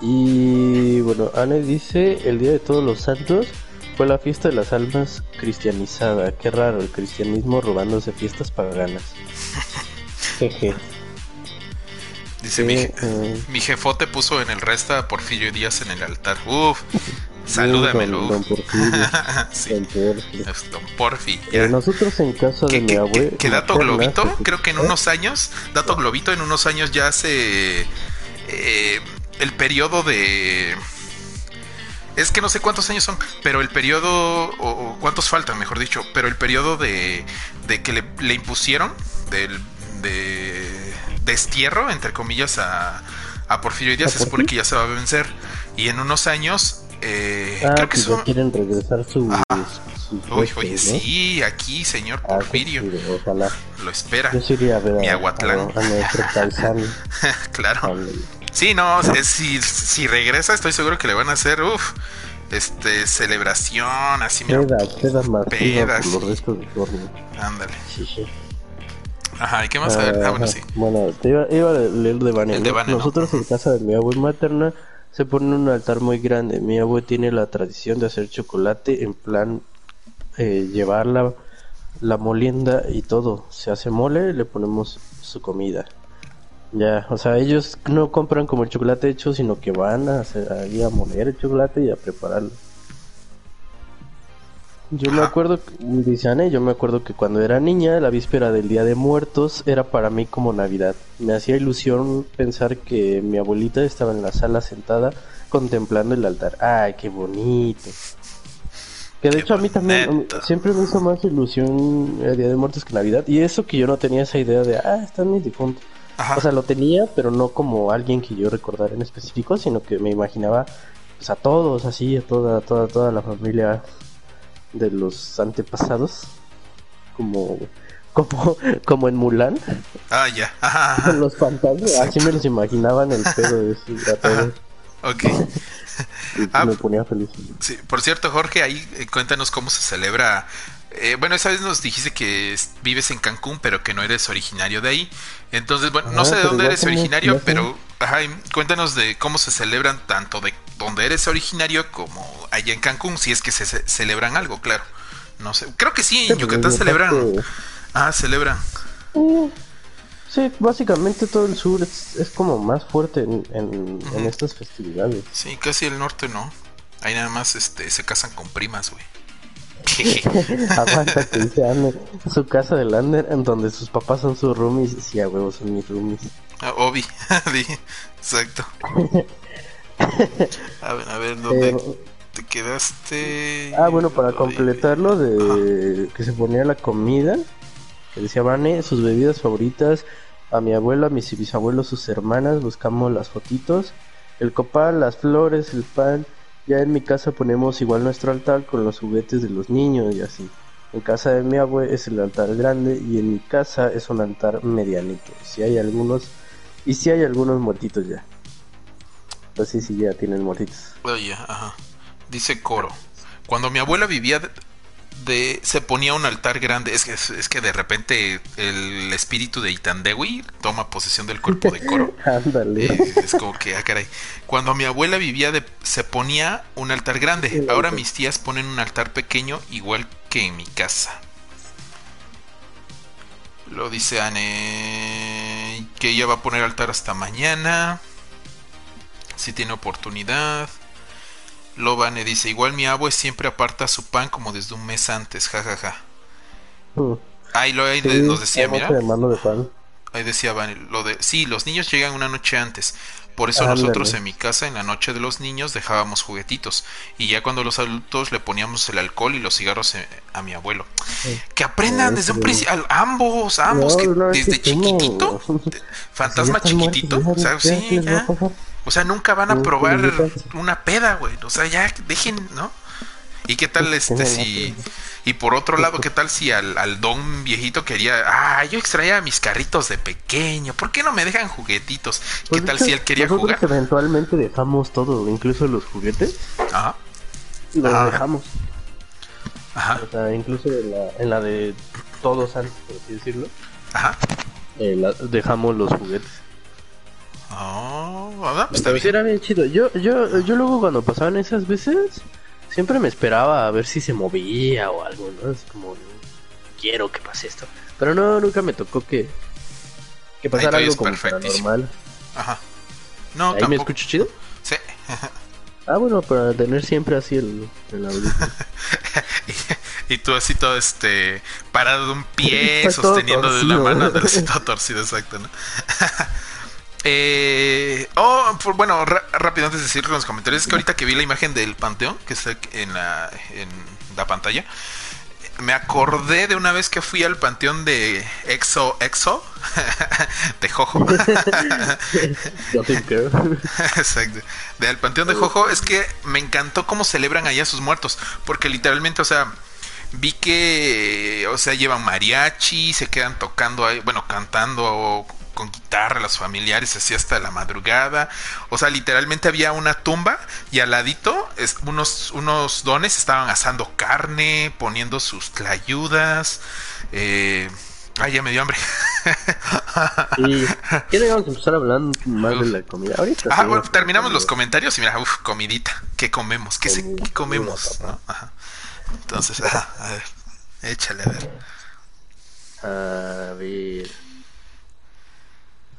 [0.00, 3.46] Y bueno, Anne dice, el Día de Todos los Santos
[3.96, 6.32] fue la fiesta de las almas cristianizada.
[6.32, 9.14] Qué raro, el cristianismo robándose fiestas paganas.
[10.38, 10.74] Jeje.
[12.42, 13.42] Dice, mi, eh.
[13.48, 16.38] mi jefote puso en el resta a Porfirio Díaz en el altar.
[16.46, 16.80] Uf,
[17.46, 18.20] salúdamelo.
[18.22, 19.08] Don, Porfirio.
[19.52, 19.74] sí.
[20.70, 21.40] Don Porfi.
[21.52, 23.36] Eh, nosotros en casa de mi abuelo.
[23.38, 27.86] Que, dato globito, creo que en unos años, dato globito, en unos años ya hace
[28.48, 29.00] eh,
[29.38, 30.74] el periodo de...
[32.16, 36.04] Es que no sé cuántos años son, pero el periodo, o, cuántos faltan, mejor dicho,
[36.12, 37.24] pero el periodo de,
[37.66, 38.92] de que le, le impusieron
[39.30, 39.58] del,
[40.02, 40.89] de
[41.30, 43.02] destierro, entre comillas, a,
[43.48, 45.26] a Porfirio Díaz, se supone que ya se va a vencer.
[45.76, 48.22] Y en unos años, eh, ah, creo que son...
[48.22, 49.32] quieren regresar su...
[50.30, 52.82] oye, sí, aquí, señor ah, Porfirio.
[53.84, 54.30] Lo espera.
[54.32, 55.70] Yo iría a ver Mi Aguatlán.
[57.52, 57.96] claro.
[58.52, 61.92] Sí, no, si, si regresa, estoy seguro que le van a hacer, uff,
[62.50, 64.60] este, celebración, así, mira.
[65.00, 66.06] Pedas, más pedas.
[66.06, 66.66] Por los restos de
[67.40, 67.72] Ándale.
[67.94, 68.26] Sí, sí.
[69.40, 69.96] Ajá, ¿y qué más?
[69.96, 70.60] a ver, ah, bueno, sí.
[70.74, 72.60] Bueno, te iba, iba, a leer de Vane.
[72.60, 74.74] Nosotros en casa de mi abuela materna
[75.12, 76.60] se pone un altar muy grande.
[76.60, 79.62] Mi abuelo tiene la tradición de hacer chocolate en plan
[80.36, 81.32] eh, llevar la,
[82.02, 83.46] la molienda y todo.
[83.48, 85.86] Se hace mole, le ponemos su comida.
[86.72, 90.52] Ya, o sea, ellos no compran como el chocolate hecho, sino que van a, hacer,
[90.52, 92.50] ahí a moler el chocolate y a prepararlo.
[94.92, 98.68] Yo me acuerdo, dice Anne, yo me acuerdo que cuando era niña, la víspera del
[98.68, 100.96] Día de Muertos era para mí como Navidad.
[101.20, 105.12] Me hacía ilusión pensar que mi abuelita estaba en la sala sentada
[105.48, 106.56] contemplando el altar.
[106.60, 107.88] ¡Ay, qué bonito!
[109.22, 112.84] Que de hecho a mí también siempre me hizo más ilusión el Día de Muertos
[112.84, 113.22] que Navidad.
[113.28, 115.84] Y eso que yo no tenía esa idea de, ah, están mis difuntos.
[116.36, 120.00] O sea, lo tenía, pero no como alguien que yo recordara en específico, sino que
[120.00, 120.66] me imaginaba
[121.16, 123.84] pues, a todos así, a toda, toda, toda la familia
[124.72, 126.22] de los antepasados,
[127.16, 127.58] como
[128.12, 129.58] como, como en Mulan.
[130.10, 130.52] Ah, ya.
[131.14, 134.52] Los fantasmas, así me los imaginaban el pedo de ese
[135.02, 135.24] Ok.
[136.52, 137.28] Ah, me ponía feliz.
[137.58, 140.46] Sí, por cierto, Jorge, ahí eh, cuéntanos cómo se celebra.
[140.92, 144.80] Eh, bueno, esa vez nos dijiste que vives en Cancún, pero que no eres originario
[144.80, 145.10] de ahí.
[145.52, 148.18] Entonces, bueno, no sé de dónde eres originario, pero ajá,
[148.52, 153.30] cuéntanos de cómo se celebran tanto de donde eres originario como allá en Cancún, si
[153.30, 154.82] es que se, celebran algo, claro.
[155.38, 157.32] No sé, creo que sí, en Yucatán celebran.
[157.94, 158.58] Ah, celebran.
[159.14, 159.46] Mm,
[160.28, 165.24] sí, básicamente todo el sur es, como más fuerte en, en, estas festividades.
[165.32, 166.52] Sí, casi el norte no.
[167.02, 169.04] Ahí nada más este, se casan con primas, güey.
[170.76, 171.62] Aguanta que dice
[172.32, 174.96] su casa de Lander, en donde sus papás son sus roomies.
[175.02, 176.20] Sí, a huevos son mis roomies.
[176.62, 177.04] Ah, Obi,
[178.18, 178.64] exacto.
[180.80, 181.76] A ver, a ver, ¿dónde?
[182.32, 183.74] te quedaste?
[183.76, 187.36] Ah, bueno, para completarlo de que se ponía la comida,
[188.14, 190.06] que decía Vane, sus bebidas favoritas,
[190.50, 193.92] a mi abuela, a mis bisabuelos, sus hermanas, buscamos las fotitos,
[194.38, 196.24] el copal, las flores, el pan.
[196.66, 200.22] Ya en mi casa ponemos igual nuestro altar con los juguetes de los niños y
[200.22, 200.48] así.
[200.92, 204.20] En casa de mi abuela es el altar grande y en mi casa es un
[204.20, 205.32] altar medianito.
[205.44, 206.28] Si hay algunos
[206.86, 208.24] y si hay algunos muertitos ya.
[209.48, 210.94] Entonces sí, ya tienen muertitos.
[211.48, 211.74] Ajá.
[212.30, 212.88] Dice Coro.
[213.46, 214.40] Cuando mi abuela vivía
[215.24, 216.94] de, se ponía un altar grande.
[216.94, 221.84] Es que, es que de repente el espíritu de Itandewi toma posesión del cuerpo de
[221.84, 222.14] Coro.
[222.24, 222.86] Ándale.
[222.86, 224.06] Eh, es como que, ah, caray.
[224.46, 227.66] Cuando mi abuela vivía de, se ponía un altar grande.
[227.68, 231.20] Ahora mis tías ponen un altar pequeño igual que en mi casa.
[233.70, 235.29] Lo dice Anne
[236.00, 238.00] que ella va a poner altar hasta mañana.
[239.36, 240.68] Si tiene oportunidad.
[241.76, 245.96] Lobane dice, igual mi abue siempre aparta su pan como desde un mes antes, jajaja.
[246.96, 247.12] Mm.
[247.54, 248.88] Ahí lo ahí nos decía, mira.
[250.12, 250.54] Ahí decía
[250.90, 252.94] lo de, sí, los niños llegan una noche antes.
[253.40, 256.84] Por eso nosotros en mi casa en la noche de los niños dejábamos juguetitos.
[257.16, 260.52] Y ya cuando los adultos le poníamos el alcohol y los cigarros eh, a mi
[260.52, 260.84] abuelo.
[261.54, 265.40] Que aprendan desde un principio, ambos, ambos, que desde chiquitito,
[266.12, 267.98] fantasma chiquitito, o sea, sí,
[268.84, 270.12] O sea, nunca van a probar
[270.52, 271.32] una peda, güey.
[271.42, 272.70] O sea, ya dejen, ¿no?
[273.50, 274.74] ¿Y qué tal este si
[275.24, 279.40] y por otro lado, ¿qué tal si al, don viejito quería, ah, yo extraía mis
[279.40, 282.20] carritos de pequeño, ¿por qué no me dejan juguetitos?
[282.44, 283.58] ¿Qué pues tal si él quería jugar?
[283.60, 286.36] Eventualmente dejamos todo, incluso los juguetes.
[286.72, 286.94] Ajá.
[287.74, 288.42] Los dejamos.
[289.74, 290.00] Ajá.
[290.06, 291.74] O sea, incluso en la, en la de
[292.22, 293.48] todos antes, por así decirlo.
[293.92, 294.16] Ajá.
[294.78, 294.96] Eh,
[295.28, 296.30] dejamos los juguetes.
[297.50, 298.68] Oh, ¿verdad?
[298.68, 299.06] Pues está bien.
[299.06, 299.64] Era bien chido.
[299.66, 302.22] Yo, yo, yo luego cuando pasaban esas veces,
[302.70, 305.50] siempre me esperaba a ver si se movía o algo, ¿no?
[305.50, 305.96] Es como,
[306.80, 307.66] quiero que pase esto.
[307.98, 309.28] Pero no, nunca me tocó que,
[310.40, 311.88] que pasara algo como normal.
[312.34, 312.58] Ajá.
[313.34, 314.28] No, ¿Ahí me escucho chido?
[314.62, 314.76] Sí.
[315.86, 318.08] ah, bueno, para tener siempre así el, el
[320.08, 325.00] y, tú así todo este parado de un pie, sosteniendo de la mano, todo torcido,
[325.00, 325.48] exacto, ¿no?
[327.04, 331.14] Eh, oh, bueno, rápido antes de decir con los comentarios, es que ahorita que vi
[331.14, 333.68] la imagen del panteón, que está en la, en
[334.16, 334.64] la pantalla,
[335.60, 339.44] me acordé de una vez que fui al panteón de Exo Exo
[340.60, 341.06] de Jojo.
[343.96, 344.40] Exacto.
[344.78, 349.22] Del panteón de Jojo es que me encantó cómo celebran allá sus muertos, porque literalmente,
[349.22, 349.52] o sea,
[350.12, 356.38] vi que, o sea, llevan mariachi, se quedan tocando ahí, bueno, cantando con guitarra, los
[356.38, 358.28] familiares, así hasta la madrugada.
[358.68, 360.38] O sea, literalmente había una tumba
[360.70, 361.48] y al ladito
[361.86, 366.60] unos, unos dones estaban asando carne, poniendo sus clayudas.
[367.12, 367.70] Eh,
[368.18, 368.76] ay, ya me dio hambre.
[370.38, 370.66] ¿Y
[371.10, 373.14] qué a empezar hablando más de la comida?
[373.18, 373.50] Ahorita.
[373.50, 376.02] Ah, bueno, terminamos los comentarios y mira, uff, comidita.
[376.16, 376.78] ¿Qué comemos?
[376.78, 378.00] ¿Qué, se, comemos?
[379.12, 380.22] Entonces, a ver,
[380.82, 381.60] échale a ver.
[382.82, 384.29] A ver.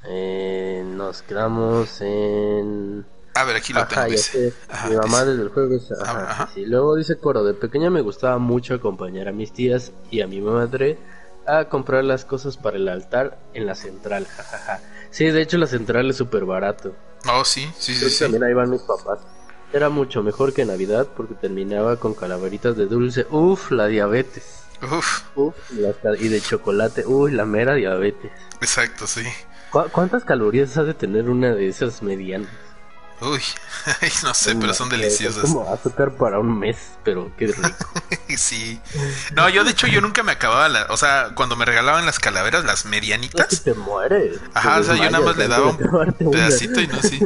[0.04, 3.06] Eh, nos quedamos en.
[3.36, 4.08] A ver, aquí lo tengo.
[4.90, 5.90] Mi mamá desde el jueves.
[6.56, 10.28] Y luego dice Coro: De pequeña me gustaba mucho acompañar a mis tías y a
[10.28, 10.98] mi madre
[11.48, 14.28] a comprar las cosas para el altar en la central.
[14.28, 14.80] Jajaja.
[15.12, 16.94] Sí, de hecho, la central es súper barato.
[17.28, 18.20] Oh, sí, sí, sí.
[18.20, 19.20] También ahí van mis papás.
[19.74, 23.26] Era mucho mejor que Navidad porque terminaba con calaveritas de dulce.
[23.30, 24.64] Uf, la diabetes.
[24.82, 25.24] Uf.
[25.36, 25.56] Uf,
[26.20, 27.06] y de chocolate.
[27.06, 28.32] Uy, la mera diabetes.
[28.60, 29.24] Exacto, sí.
[29.72, 32.50] ¿Cuántas calorías ha de tener una de esas medianas?
[33.22, 33.42] Uy,
[34.24, 35.44] no sé, pero son deliciosas.
[35.44, 37.88] Es como azúcar para un mes, pero qué rico.
[38.36, 38.82] sí.
[39.34, 42.20] No, yo de hecho yo nunca me acababa la, o sea, cuando me regalaban las
[42.20, 43.62] calaveras, las medianitas.
[43.62, 44.40] te mueres.
[44.56, 47.20] Ajá, o sea, yo nada más le daba un pedacito y no así.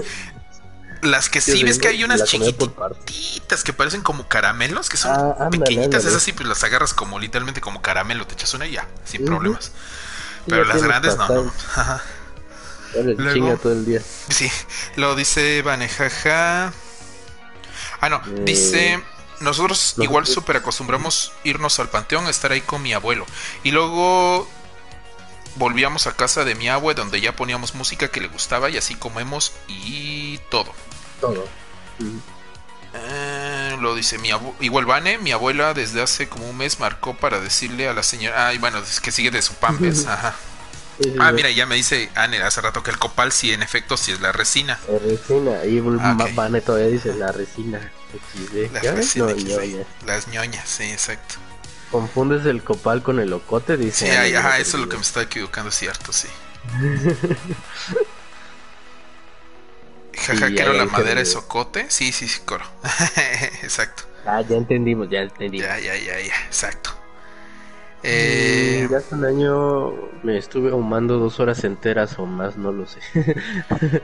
[1.01, 5.49] Las que sí, ves que hay unas chiquititas que parecen como caramelos, que son ah,
[5.49, 8.87] pequeñitas, esas sí, pues las agarras como literalmente como caramelo, te echas una y ya,
[9.05, 9.71] sin problemas.
[10.45, 11.53] Pero las grandes no, no.
[11.75, 12.01] Ajá.
[13.03, 14.01] Luego, todo el día.
[14.29, 14.49] Sí,
[14.95, 16.73] lo dice Vanejaja.
[18.01, 19.03] Ah, no, eh, dice.
[19.41, 23.25] Nosotros igual súper acostumbramos irnos al panteón, estar ahí con mi abuelo.
[23.63, 24.47] Y luego
[25.55, 28.95] volvíamos a casa de mi abue donde ya poníamos música que le gustaba y así
[28.95, 30.73] comemos y todo.
[31.19, 31.45] Todo.
[32.93, 34.29] Eh, lo dice mi
[34.61, 38.47] igual Vane, mi abuela desde hace como un mes marcó para decirle a la señora,
[38.47, 40.35] ay bueno, es que sigue de su pampes, ajá.
[41.19, 44.11] Ah, mira, ya me dice Anne hace rato que el copal sí, en efecto, sí
[44.11, 44.79] es la resina.
[44.89, 47.91] Es resina, y ah, todavía dice la resina.
[48.81, 49.33] La resina
[50.05, 51.35] Las ñoñas, sí, exacto.
[51.91, 54.07] Confundes el copal con el ocote, dice.
[54.07, 56.27] Sí, ajá, eso es lo que me está equivocando, cierto, sí.
[60.17, 61.85] Jaja, que la madera es ocote.
[61.89, 62.65] Sí, sí, sí, coro.
[63.63, 64.03] exacto.
[64.25, 65.67] Ah, ya entendimos, ya entendimos.
[65.67, 66.94] Ya, ya, ya, ya, exacto.
[68.07, 68.87] Eh...
[68.89, 72.99] Ya hace un año me estuve ahumando dos horas enteras o más, no lo sé.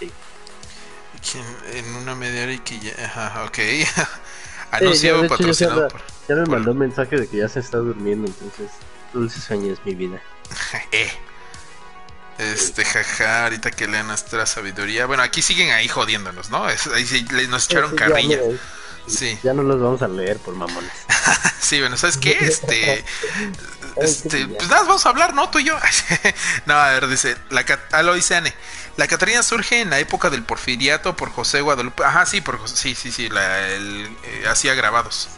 [0.00, 0.10] sí.
[1.74, 2.92] En una media hora y que ya.
[3.04, 3.58] Ajá, ok.
[4.70, 5.96] Anuncio sí, patrocinado ya,
[6.28, 8.70] ya me mandó un mensaje de que ya se está durmiendo, entonces.
[9.12, 10.20] Dulce sueño es mi vida.
[10.92, 11.10] eh.
[12.38, 15.06] Este, jaja, ahorita que lean nuestra sabiduría.
[15.06, 16.64] Bueno, aquí siguen ahí jodiéndonos, ¿no?
[16.64, 18.40] ahí nos echaron carrilla.
[19.06, 19.38] Sí.
[19.42, 20.90] Ya no los vamos a leer por mamones.
[21.60, 22.36] sí, bueno, ¿sabes qué?
[22.40, 23.04] Este.
[23.96, 25.48] este pues nada, vamos a hablar, ¿no?
[25.50, 25.76] Tú y yo.
[26.66, 27.36] no, a ver, dice.
[27.50, 28.54] La, ah, lo dice Anne.
[28.96, 32.04] La Catarina surge en la época del porfiriato por José Guadalupe.
[32.04, 33.28] Ajá, sí, por Sí, sí, sí.
[33.28, 35.28] La, el, eh, hacía grabados.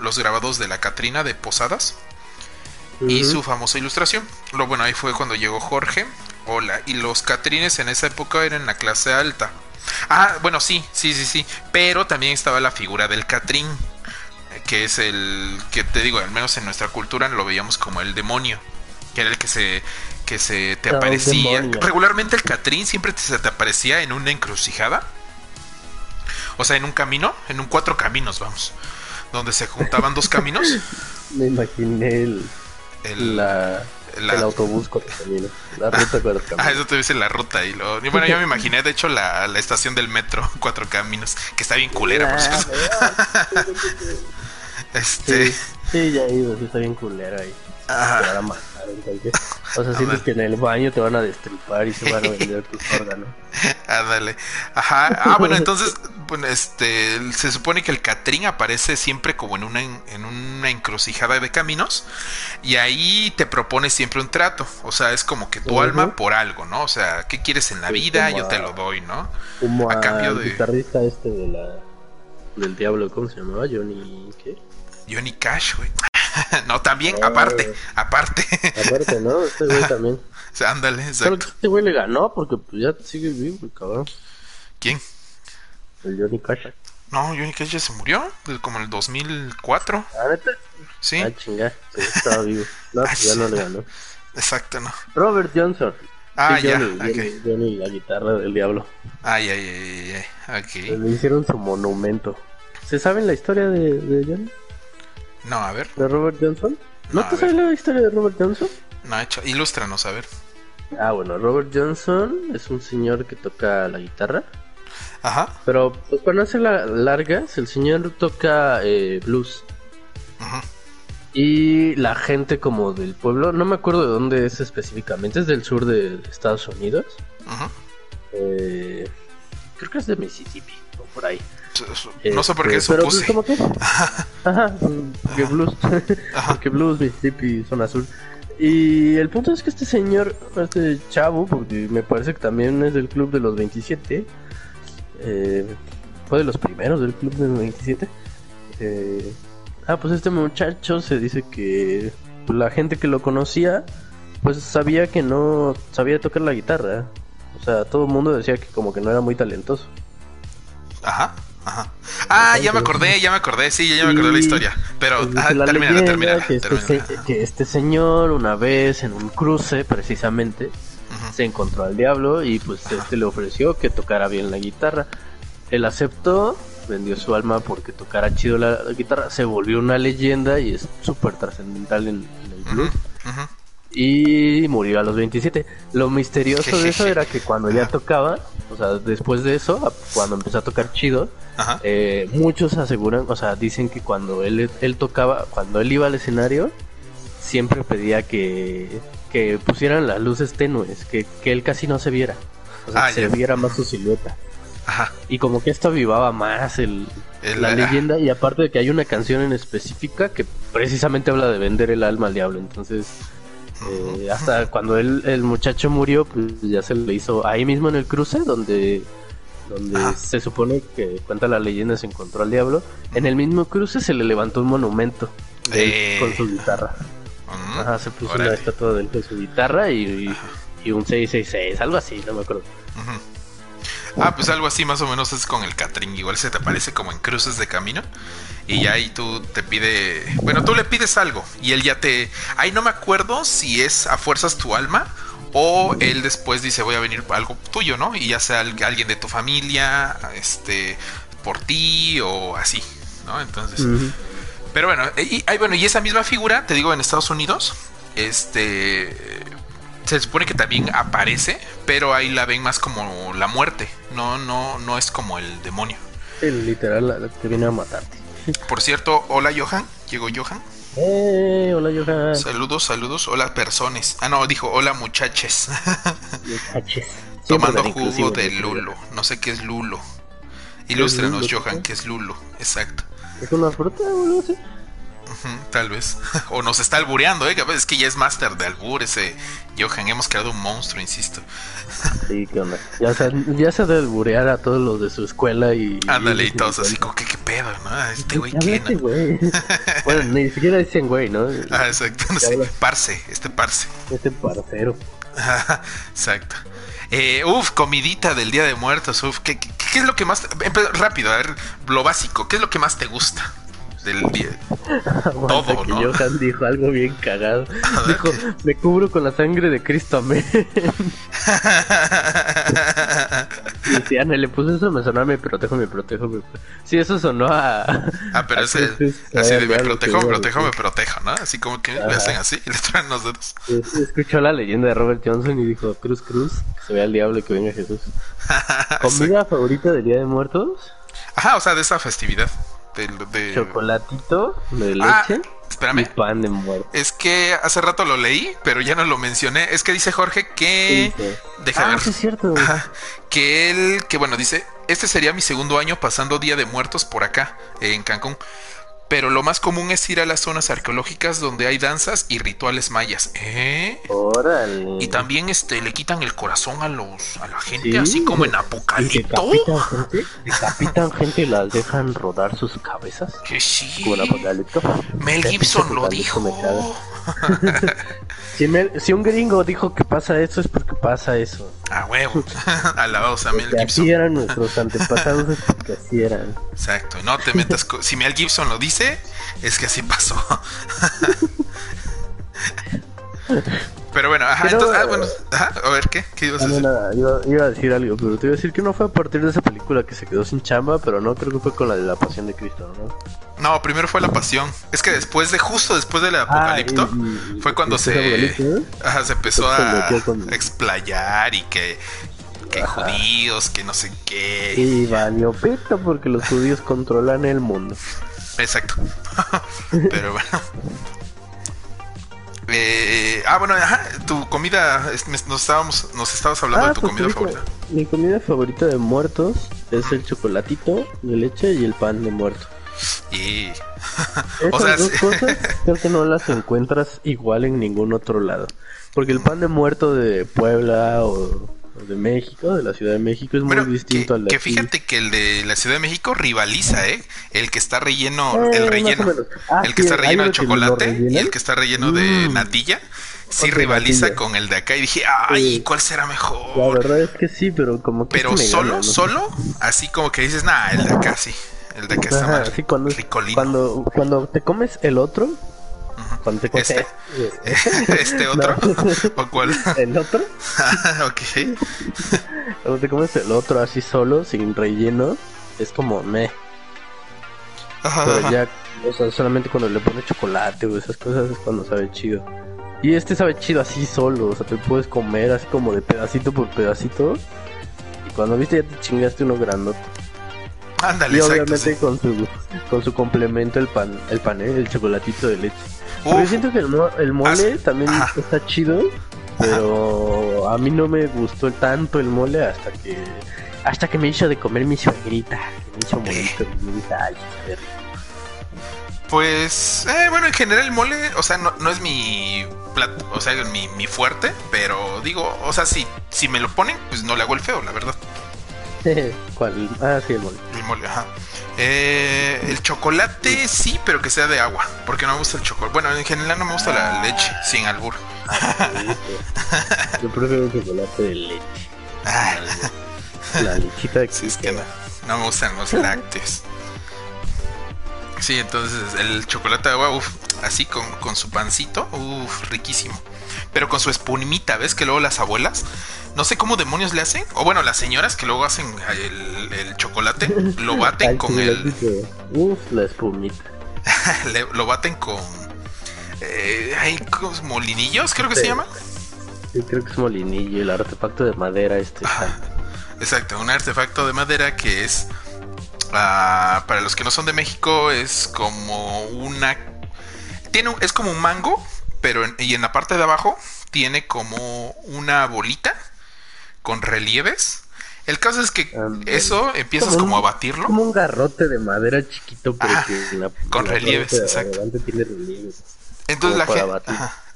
[0.00, 1.96] Los grabados de la Catrina de Posadas.
[3.00, 4.26] Y su famosa ilustración.
[4.52, 6.04] Lo bueno, ahí fue cuando llegó Jorge.
[6.46, 6.80] Hola.
[6.86, 9.52] Y los Catrines en esa época eran la clase alta
[10.08, 11.46] Ah, bueno, sí, sí, sí, sí.
[11.72, 13.66] Pero también estaba la figura del Catrín,
[14.60, 18.14] que es el que te digo, al menos en nuestra cultura lo veíamos como el
[18.14, 18.58] demonio,
[19.14, 19.82] que era el que se
[20.26, 21.62] que se te aparecía.
[21.80, 25.02] Regularmente el Catrín siempre se te aparecía en una encrucijada.
[26.58, 28.72] O sea, en un camino, en un cuatro caminos, vamos.
[29.32, 30.68] Donde se juntaban dos caminos.
[31.30, 32.22] Me imaginé
[33.04, 33.84] el, la
[34.18, 35.02] el autobús con
[35.78, 36.58] La ruta cuatro caminos.
[36.58, 37.64] Ah, eso te dice la ruta.
[37.64, 38.00] Y, lo...
[38.10, 41.76] bueno, yo me imaginé, de hecho, la, la estación del metro, cuatro caminos, que está
[41.76, 42.72] bien culera, por cierto.
[44.94, 45.52] Este.
[45.90, 47.54] Sí, ya he ido, sí, está bien culera ahí.
[47.88, 48.42] Ajá.
[49.76, 52.28] O sea, sientes que en el baño te van a destripar y se van a
[52.28, 53.28] vender tus órganos.
[53.86, 54.36] Ándale.
[54.74, 55.06] Ajá.
[55.06, 55.94] Ah, bueno, entonces,
[56.28, 61.40] bueno, este, se supone que el Catrín aparece siempre como en una, en una encrucijada
[61.40, 62.04] de caminos
[62.62, 64.66] y ahí te propone siempre un trato.
[64.82, 66.82] O sea, es como que tu alma por algo, ¿no?
[66.82, 68.30] O sea, ¿qué quieres en la vida?
[68.30, 69.28] Yo te lo doy, ¿no?
[69.60, 70.50] Como a, cambio de...
[70.50, 71.87] guitarrista este de la...
[72.58, 73.66] del diablo, ¿cómo se llamaba?
[73.70, 74.30] Johnny...
[74.42, 74.56] ¿qué?
[75.08, 75.90] Johnny Cash, güey.
[76.66, 77.28] no, también, ah.
[77.28, 78.44] aparte, aparte.
[78.86, 79.42] aparte, ¿no?
[79.42, 80.20] Este güey también.
[80.50, 81.38] O sea, ándale, exacto.
[81.38, 84.06] que este güey le ganó porque pues, ya sigue vivo, el cabrón.
[84.80, 85.00] ¿Quién?
[86.02, 86.72] El Johnny Cash.
[87.12, 88.28] No, Johnny Cash ya se murió,
[88.60, 90.04] como en el 2004.
[90.14, 90.50] ¿Ah, neta?
[91.00, 91.20] Sí.
[91.20, 92.64] Ah, chinga, sí, estaba vivo.
[92.92, 93.84] No, pues ya no le ganó.
[94.34, 94.92] Exacto, no.
[95.14, 95.94] Robert Johnson.
[96.40, 97.40] Ah, ya, Johnny, okay.
[97.44, 98.86] Johnny, la guitarra del diablo.
[99.24, 100.98] Ay, ay, ay, ay, ok.
[101.00, 102.36] Le hicieron su monumento.
[102.86, 104.48] ¿Se sabe la historia de, de Johnny?
[105.48, 105.88] No, a ver.
[105.96, 106.78] ¿De Robert Johnson?
[107.12, 108.68] ¿No, te sabes la historia de Robert Johnson?
[109.02, 110.26] No, hecho, ilústranos, a ver.
[111.00, 114.44] Ah, bueno, Robert Johnson es un señor que toca la guitarra.
[115.22, 115.60] Ajá.
[115.64, 119.64] Pero pues, cuando hace la largas, el señor toca eh, blues.
[120.38, 120.62] Ajá.
[121.34, 125.62] Y la gente como del pueblo, no me acuerdo de dónde es específicamente, es del
[125.62, 127.04] sur de Estados Unidos.
[127.46, 127.70] Ajá.
[128.32, 129.08] Eh,
[129.76, 131.38] creo que es de Mississippi, o por ahí.
[132.34, 132.94] No sé por qué este.
[132.94, 133.56] Pero pues, como que.
[134.44, 134.74] Ajá,
[135.22, 135.74] porque blues.
[136.48, 138.06] porque blues, Mississippi, zona azul.
[138.58, 142.94] Y el punto es que este señor, este chavo, porque me parece que también es
[142.94, 144.26] del club de los 27,
[145.20, 145.66] eh,
[146.28, 148.08] fue de los primeros del club de los 27.
[148.80, 149.32] Eh,
[149.88, 152.12] ah, pues este muchacho se dice que
[152.48, 153.84] la gente que lo conocía,
[154.42, 157.06] pues sabía que no sabía tocar la guitarra.
[157.60, 159.86] O sea, todo el mundo decía que como que no era muy talentoso.
[161.02, 161.34] Ajá.
[162.30, 164.76] Ah, ya me acordé, ya me acordé, sí, ya me acordé la historia.
[164.98, 170.70] Pero ah, termina, termina, que, este, que este señor, una vez en un cruce, precisamente,
[171.34, 175.06] se encontró al diablo y pues este le ofreció que tocara bien la guitarra.
[175.70, 176.56] Él aceptó,
[176.88, 181.34] vendió su alma porque tocara chido la, guitarra, se volvió una leyenda y es súper
[181.34, 182.90] trascendental en, el blues.
[183.90, 185.64] Y murió a los 27.
[185.92, 188.38] Lo misterioso de eso era que cuando ya tocaba,
[188.70, 191.28] o sea, después de eso, cuando empezó a tocar chido,
[191.82, 196.14] eh, muchos aseguran, o sea, dicen que cuando él, él tocaba, cuando él iba al
[196.14, 196.70] escenario,
[197.40, 199.00] siempre pedía que,
[199.32, 202.34] que pusieran las luces tenues, que, que él casi no se viera.
[202.86, 204.36] O sea, ah, se viera más su silueta.
[204.88, 205.12] Ajá.
[205.28, 207.06] Y como que esto avivaba más el,
[207.42, 208.18] la leyenda.
[208.18, 212.02] Y aparte de que hay una canción en específica que precisamente habla de vender el
[212.02, 212.58] alma al diablo.
[212.58, 213.06] Entonces,
[213.86, 217.96] eh, hasta cuando él, el muchacho murió, pues ya se le hizo ahí mismo en
[217.96, 219.02] el cruce, donde
[219.68, 222.82] donde se supone que cuenta la leyenda se encontró al diablo.
[223.14, 225.28] En el mismo cruce se le levantó un monumento
[225.74, 226.16] eh.
[226.18, 226.94] con su guitarra.
[227.46, 230.34] Mm, Ajá, se puso una estatua de con su guitarra y,
[230.82, 232.62] y, un 666, algo así, no me acuerdo.
[234.16, 236.16] Ah, pues algo así más o menos es con el catering.
[236.16, 238.02] Igual se te aparece como en cruces de camino.
[238.66, 240.24] Y ya ahí tú te pide.
[240.42, 241.44] Bueno, tú le pides algo.
[241.62, 242.30] Y él ya te.
[242.56, 245.06] Ahí no me acuerdo si es a fuerzas tu alma.
[245.52, 248.14] O él después dice voy a venir algo tuyo, ¿no?
[248.14, 250.98] Y ya sea alguien de tu familia, este,
[251.42, 252.82] por ti o así,
[253.24, 253.40] ¿no?
[253.40, 253.80] Entonces.
[254.74, 257.74] Pero bueno, y, bueno, y esa misma figura, te digo, en Estados Unidos,
[258.14, 259.40] este
[260.08, 264.78] se supone que también aparece, pero ahí la ven más como la muerte, no, no,
[264.78, 265.98] no es como el demonio.
[266.40, 268.16] El literal que viene a matarte.
[268.68, 270.62] Por cierto, hola Johan, llegó Johan.
[270.96, 272.34] Eh, hola Johan.
[272.34, 274.16] Saludos, saludos, hola personas.
[274.20, 275.68] Ah, no, dijo hola muchaches.
[276.72, 277.06] Muchaches.
[277.46, 278.94] Tomando jugo de Lulo.
[279.12, 280.00] No sé qué es Lulo.
[280.88, 282.34] Ilústrenos, Johan, qué es Lulo.
[282.58, 283.04] Exacto.
[283.42, 284.54] ¿Es una fruta, boludo?
[285.70, 286.18] Tal vez.
[286.50, 287.56] o nos está albureando, ¿eh?
[287.74, 289.34] Es que ya es máster de albur ese
[289.78, 290.08] Johan.
[290.08, 291.40] Hemos creado un monstruo, insisto.
[292.28, 292.78] sí, qué onda.
[293.00, 296.00] Ya se, ya se de alburear a todos los de su escuela y.
[296.06, 298.04] Ándale, y, todos así como que qué pedo, ¿no?
[298.10, 298.76] Este güey qué.
[298.76, 299.38] Este güey.
[300.04, 301.48] bueno, ni siquiera dicen güey, ¿no?
[301.70, 302.24] Ah, exacto.
[302.32, 302.58] No sé.
[302.78, 303.88] Parce, este parce.
[304.10, 304.96] Este parcero.
[306.10, 306.56] exacto.
[307.10, 309.22] Eh, uf, comidita del Día de Muertos.
[309.22, 310.46] Uf, ¿qué, qué, qué es lo que más.
[310.92, 311.54] Rápido, a ver,
[311.86, 312.48] lo básico.
[312.48, 313.52] ¿Qué es lo que más te gusta?
[314.04, 314.48] Del día.
[315.24, 317.64] Todo, que Johan dijo algo bien cagado.
[318.06, 318.30] Dijo,
[318.64, 320.44] me cubro con la sangre de Cristo, amén.
[323.84, 326.42] decía, le puse eso, me sonó a me protejo, me protejo, me
[326.84, 327.82] Sí, eso sonó a...
[328.32, 328.84] Ah, pero ese,
[329.34, 331.32] así de me protejo, me protejo, me protejo, ¿no?
[331.32, 333.54] Así como que le hacen así y le traen los dedos.
[334.00, 337.38] escuchó la leyenda de Robert Johnson y dijo, cruz, cruz, que se vea el diablo
[337.38, 338.00] y que venga Jesús.
[339.02, 340.92] ¿Comida favorita del Día de Muertos?
[341.34, 342.50] Ajá, o sea, de esa festividad.
[343.54, 345.42] Chocolatito de ah, leche.
[345.68, 346.06] espérame.
[346.14, 346.86] pan de muerte.
[346.92, 349.68] Es que hace rato lo leí, pero ya no lo mencioné.
[349.72, 351.12] Es que dice Jorge que.
[351.64, 351.98] Deja ah, ver.
[352.06, 352.54] es cierto.
[353.30, 357.24] que él, que bueno, dice: Este sería mi segundo año pasando Día de Muertos por
[357.24, 358.36] acá, en Cancún
[359.08, 362.90] pero lo más común es ir a las zonas arqueológicas donde hay danzas y rituales
[362.90, 363.30] mayas.
[363.34, 364.00] ¿Eh?
[364.08, 364.98] Órale.
[365.00, 368.54] Y también este le quitan el corazón a los a la gente, así como en
[368.54, 369.50] Apocalipto.
[369.50, 373.34] Decapitan gente, decapitan gente y las dejan rodar sus cabezas.
[373.46, 374.02] Que sí.
[374.02, 374.82] Como en Apocalipto.
[375.24, 376.42] Mel Gibson lo dijo.
[378.56, 381.72] si, un gringo dijo que pasa eso es porque pasa eso.
[381.90, 382.44] A huevo.
[382.96, 383.86] Alabados a Mel Gibson.
[383.86, 386.54] Así eran nuestros antepasados, es porque así eran.
[386.72, 387.18] Exacto.
[387.24, 387.86] No te metas.
[388.00, 388.97] Si Mel Gibson lo dice,
[389.62, 390.36] es que así pasó.
[394.12, 396.24] Pero bueno, ajá, entonces, ah, bueno, ajá, a ver, ¿qué?
[396.34, 396.82] ¿Qué ibas a decir?
[396.82, 399.10] Nada, iba, iba, a decir algo, pero te iba a decir que no fue a
[399.10, 401.88] partir de esa película que se quedó sin chamba, pero no, creo que fue con
[401.88, 403.16] la de la Pasión de Cristo, ¿no?
[403.62, 404.68] No, primero fue la Pasión.
[404.92, 407.08] Es que después de, justo después del ah, Apocalipto,
[407.60, 408.54] fue cuando se,
[409.04, 410.08] ajá, se empezó a
[410.50, 411.98] explayar y que,
[412.70, 414.74] que judíos, que no sé qué.
[414.76, 417.94] Y valió peto porque los judíos controlan el mundo.
[418.58, 418.94] Exacto.
[420.10, 420.48] pero bueno.
[422.70, 425.10] Eh, ah, bueno, ajá, tu comida,
[425.48, 427.60] nos estábamos, nos estabas hablando de ah, tu pues comida favorita.
[427.90, 432.66] Mi comida favorita de muertos es el chocolatito de leche y el pan de muerto.
[433.32, 433.68] Y...
[434.72, 438.66] o sea, dos cosas creo que no las encuentras igual en ningún otro lado.
[439.14, 443.56] Porque el pan de muerto de Puebla o de México, de la Ciudad de México,
[443.56, 447.08] es muy distinto al de Que fíjate que el de la Ciudad de México rivaliza,
[447.08, 447.22] ¿eh?
[447.52, 449.26] El que está relleno, eh, el relleno,
[449.70, 452.52] ah, el que está relleno de chocolate y el que está relleno de mm.
[452.52, 453.00] natilla.
[453.50, 456.76] Sí rivaliza con el de acá y dije, ay, ¿cuál será mejor?
[456.76, 459.48] La verdad es que sí, pero como que Pero solo, solo,
[459.80, 461.54] así como que dices, nah, el de acá sí.
[461.96, 463.10] El de acá está más cuando,
[463.54, 465.48] Cuando, cuando te comes el otro,
[466.50, 467.06] ¿Este?
[468.20, 468.76] ¿Este otro?
[469.36, 469.70] ¿O cuál?
[469.96, 470.40] ¿El otro?
[471.26, 471.40] ok.
[472.82, 475.36] Cuando te comes el otro así solo, sin relleno,
[475.78, 476.50] es como me.
[478.02, 478.68] Pero ya,
[479.08, 482.44] o sea, solamente cuando le pones chocolate o esas cosas es cuando sabe chido.
[483.02, 486.52] Y este sabe chido así solo, o sea, te puedes comer así como de pedacito
[486.52, 487.34] por pedacito.
[488.28, 489.98] Y cuando viste ya te chingaste uno grandote.
[491.02, 492.46] Ándale, y obviamente con su
[492.90, 494.66] con su complemento el pan, el pan, ¿eh?
[494.66, 495.76] el chocolatito de leche.
[496.24, 499.02] yo siento que el, mole también está chido,
[499.58, 503.16] pero a mí no me gustó tanto el mole hasta que
[503.84, 505.56] hasta que me hizo de comer mi suegrita,
[505.92, 506.66] me hizo molito
[509.28, 513.40] Pues, eh, bueno, en general el mole, o sea, no, no es mi plato, o
[513.40, 517.36] sea, mi, mi fuerte, pero digo, o sea, si, si me lo ponen, pues no
[517.36, 518.14] le hago el feo, la verdad.
[519.54, 519.88] ¿Cuál?
[520.00, 520.56] Ah, sí, el mole.
[520.74, 521.26] El mole, ajá.
[521.76, 525.92] Eh, el chocolate sí, pero que sea de agua, porque no me gusta el chocolate.
[525.92, 528.14] Bueno, en general no me gusta la leche, sin albur.
[530.22, 531.62] Yo prefiero el chocolate de leche.
[532.24, 532.56] Ah.
[533.62, 534.82] La lechita de sí, es que no,
[535.26, 536.62] no me gustan los lácteos.
[538.40, 540.28] Sí, entonces el chocolate de agua, uff,
[540.62, 543.20] así con, con su pancito, uff, riquísimo.
[543.72, 544.94] Pero con su espumita, ¿ves?
[544.94, 545.84] Que luego las abuelas,
[546.36, 550.48] no sé cómo demonios le hacen, o bueno, las señoras que luego hacen el, chocolate,
[550.78, 551.94] lo baten con el...
[552.52, 553.64] Uff, la espumita.
[554.72, 555.40] lo baten con...
[556.40, 557.18] Eh, hay
[557.64, 558.86] molinillos, creo que se llama.
[559.72, 562.24] Sí, creo que es molinillo, el artefacto de madera este.
[563.20, 565.26] exacto, un artefacto de madera que es
[566.12, 569.76] Ah, para los que no son de México, es como una.
[570.70, 571.84] Tiene es como un mango,
[572.20, 573.56] pero y en la parte de abajo
[573.90, 575.94] tiene como una bolita
[576.82, 577.84] con relieves.
[578.26, 578.90] El caso es que
[579.26, 580.84] eso empiezas como, a batirlo.
[580.84, 584.80] Como un garrote de madera chiquito, pero que con relieves, exacto.
[585.04, 585.82] Tiene relieves.
[586.26, 586.66] Entonces la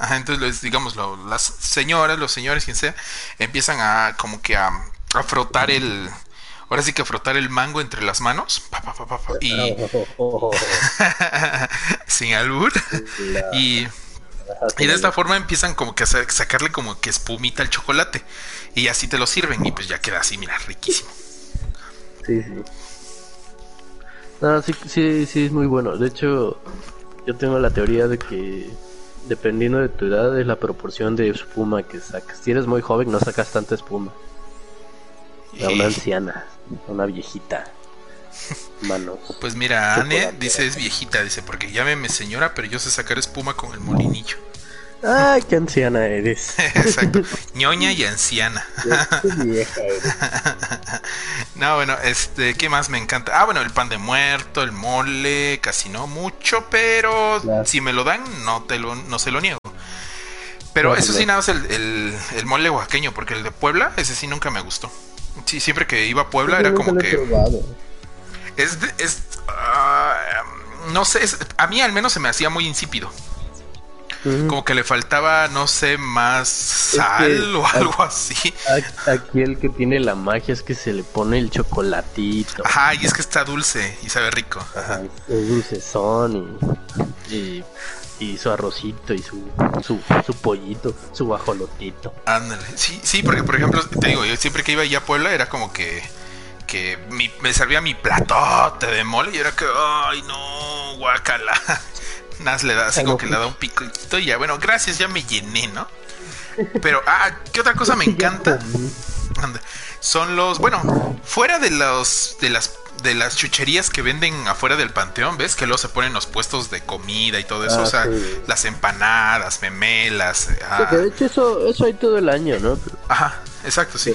[0.08, 2.94] gente, entonces digamos las señoras, los señores, quien sea,
[3.38, 4.72] empiezan a como que a
[5.26, 6.08] frotar el,
[6.72, 8.62] Ahora sí que frotar el mango entre las manos.
[9.42, 9.52] y.
[12.06, 12.72] sin albur.
[13.52, 13.86] y.
[14.78, 18.22] Y de esta forma empiezan como que a sacarle como que espumita al chocolate.
[18.74, 19.64] Y así te lo sirven.
[19.64, 21.10] Y pues ya queda así, mira, riquísimo.
[22.26, 22.62] Sí, sí.
[24.40, 25.96] No, sí, sí, sí, es muy bueno.
[25.96, 26.60] De hecho,
[27.26, 28.70] yo tengo la teoría de que
[29.28, 32.38] dependiendo de tu edad es la proporción de espuma que sacas.
[32.42, 34.12] Si eres muy joven no sacas tanta espuma.
[35.62, 36.46] A una anciana
[36.88, 37.64] una viejita.
[38.82, 39.18] Manos.
[39.40, 43.54] Pues mira, Anne dice es viejita, dice, porque llámeme señora, pero yo sé sacar espuma
[43.54, 44.36] con el molinillo.
[45.04, 46.54] Ay, qué anciana eres.
[46.74, 47.22] Exacto.
[47.54, 48.64] ñoña y anciana.
[49.38, 49.80] vieja
[51.56, 53.40] No, bueno, este, ¿qué más me encanta?
[53.40, 58.04] Ah, bueno, el pan de muerto, el mole, casi no mucho, pero si me lo
[58.04, 59.58] dan, no te lo, no se lo niego.
[60.72, 64.14] Pero eso sí, nada más el, el, el mole oaxaqueño, porque el de Puebla, ese
[64.14, 64.90] sí nunca me gustó.
[65.44, 67.18] Sí, siempre que iba a Puebla era como que.
[68.56, 70.16] Es, es ah,
[70.92, 71.20] no sé,
[71.56, 73.10] a mí al menos se me hacía muy insípido.
[74.22, 78.54] Como que le faltaba, no sé, más sal o algo así.
[79.08, 82.64] Aquí el que tiene la magia es que se le pone el chocolatito.
[82.64, 84.64] Ajá, y es que está dulce y sabe rico.
[84.76, 85.00] Ajá.
[85.28, 86.56] Es dulcezón
[87.28, 87.64] y
[88.22, 89.48] y su arrocito y su,
[89.82, 92.14] su, su pollito, su guajolotito.
[92.24, 95.32] Ándale, sí, sí, porque por ejemplo, te digo, yo siempre que iba allá a Puebla
[95.32, 96.02] era como que,
[96.72, 96.96] que
[97.42, 101.52] me servía mi platote de mole y era que, ay no, guacala.
[102.38, 105.06] Nada, le da así como que le da un picito y ya, bueno, gracias, ya
[105.06, 105.86] me llené, ¿no?
[106.80, 108.58] Pero, ah, ¿qué otra cosa me encanta?
[110.00, 112.68] Son los, bueno, fuera de los, de las
[113.02, 115.56] de las chucherías que venden afuera del panteón, ¿ves?
[115.56, 118.08] Que luego se ponen los puestos de comida y todo eso, ah, o sea,
[118.46, 120.48] las empanadas, memelas.
[120.68, 120.88] Ah.
[120.90, 122.78] de hecho eso, eso hay todo el año, ¿no?
[123.08, 124.14] Ajá, exacto, sí.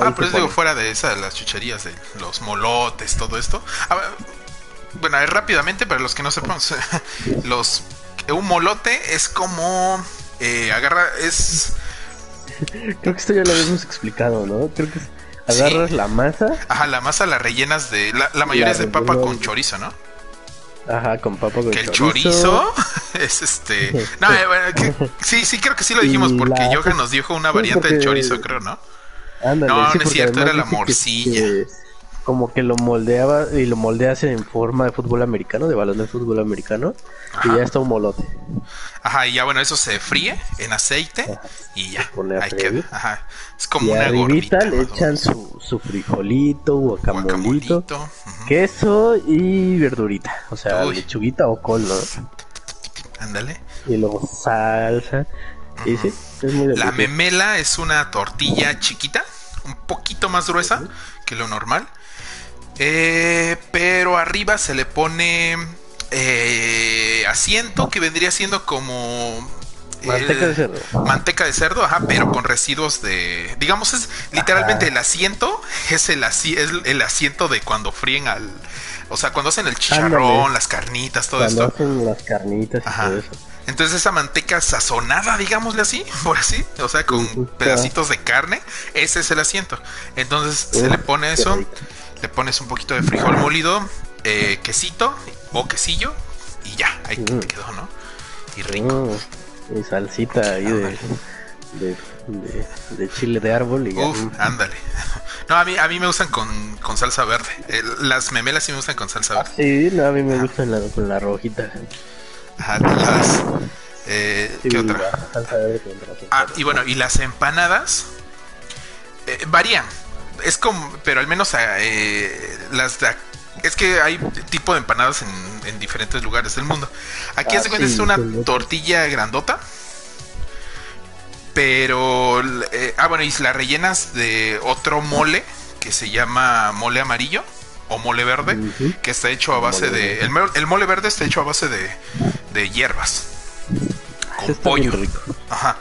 [0.00, 3.62] ah, pero eso digo, fuera de esas, las chucherías, de los molotes, todo esto.
[4.94, 6.58] bueno, rápidamente, para los que no sepan,
[7.44, 7.82] los
[8.30, 10.02] un molote es como
[10.40, 11.72] eh, agarra, es...
[12.70, 14.68] Creo que esto ya lo habíamos explicado, ¿no?
[14.74, 15.00] Creo que
[15.46, 16.54] Agarras la masa.
[16.68, 18.12] Ajá, la masa la rellenas de.
[18.34, 19.92] La, mayoría es de papa con chorizo, ¿no?
[20.88, 22.72] Ajá, con papa con que el chorizo
[23.14, 23.92] es este.
[24.20, 27.52] No, eh, bueno, sí, sí, creo que sí lo dijimos porque Johan nos dijo una
[27.52, 28.78] variante del chorizo, creo, ¿no?
[29.56, 31.66] no, no es cierto, era la morcilla
[32.24, 36.06] como que lo moldeaba y lo moldeas en forma de fútbol americano, de balón de
[36.06, 36.94] fútbol americano,
[37.44, 38.24] y ya está un molote.
[39.02, 41.38] Ajá, y ya bueno, eso se fríe en aceite
[41.74, 42.10] y ya.
[42.40, 42.84] Ahí queda.
[42.90, 43.26] Ajá.
[43.58, 44.60] Es como una gordita.
[44.60, 47.84] le echan su, su frijolito, guacamolito,
[48.46, 50.44] queso y verdurita.
[50.50, 51.94] O sea, lechuguita o col, ¿no?
[53.18, 53.60] Ándale.
[53.86, 55.26] Y luego salsa.
[55.84, 56.12] Y sí,
[56.42, 59.24] es muy La memela es una tortilla chiquita,
[59.64, 60.84] un poquito más gruesa
[61.26, 61.88] que lo normal
[62.78, 65.56] eh, pero arriba se le pone
[66.10, 69.48] eh, asiento que vendría siendo como
[70.04, 71.04] Manteca de cerdo.
[71.04, 73.54] Manteca de cerdo, ajá, pero con residuos de.
[73.58, 75.60] Digamos, es literalmente el asiento.
[75.90, 76.46] Es el, es
[76.84, 78.50] el asiento de cuando fríen al.
[79.08, 81.74] O sea, cuando hacen el chicharrón, las carnitas, todo cuando esto.
[81.74, 83.30] Hacen las carnitas y todo eso.
[83.66, 86.64] Entonces, esa manteca sazonada, digámosle así, por así.
[86.80, 88.60] O sea, con pedacitos de carne.
[88.94, 89.78] Ese es el asiento.
[90.16, 91.58] Entonces, se le pone eso
[92.22, 93.86] le pones un poquito de frijol molido,
[94.24, 95.14] eh, quesito
[95.52, 96.14] o quesillo
[96.64, 97.88] y ya, ahí te quedó, ¿no?
[98.56, 99.18] Y rico.
[99.70, 100.98] Mm, y salsita ahí de,
[101.74, 101.96] de,
[102.90, 104.74] de, chile de árbol y Uf, ándale.
[105.48, 107.50] No, a mí, a mí me gustan con, con salsa verde.
[108.00, 109.50] las memelas sí me gustan con salsa verde.
[109.56, 111.70] sí, no, a mí me gustan la, con la rojita.
[112.58, 113.42] Ajá, las...
[114.06, 115.28] Eh, ¿Qué otra?
[115.32, 115.80] Salsa verde
[116.30, 118.06] ah, y bueno, y las empanadas
[119.26, 119.84] eh, varían.
[120.44, 123.08] Es como, pero al menos eh, las de
[123.62, 124.18] es que hay
[124.50, 126.88] tipo de empanadas en, diferentes lugares del mundo.
[127.36, 129.58] Aquí ah, es una tortilla grandota.
[131.54, 135.44] Pero, eh, ah, bueno, y las rellenas de otro mole
[135.80, 137.44] que se llama mole amarillo
[137.88, 138.58] o mole verde,
[139.02, 140.20] que está hecho a base de.
[140.20, 141.90] El, mole verde está hecho a base de,
[142.54, 143.26] de hierbas.
[144.38, 144.92] Con pollo.
[145.50, 145.76] Ajá.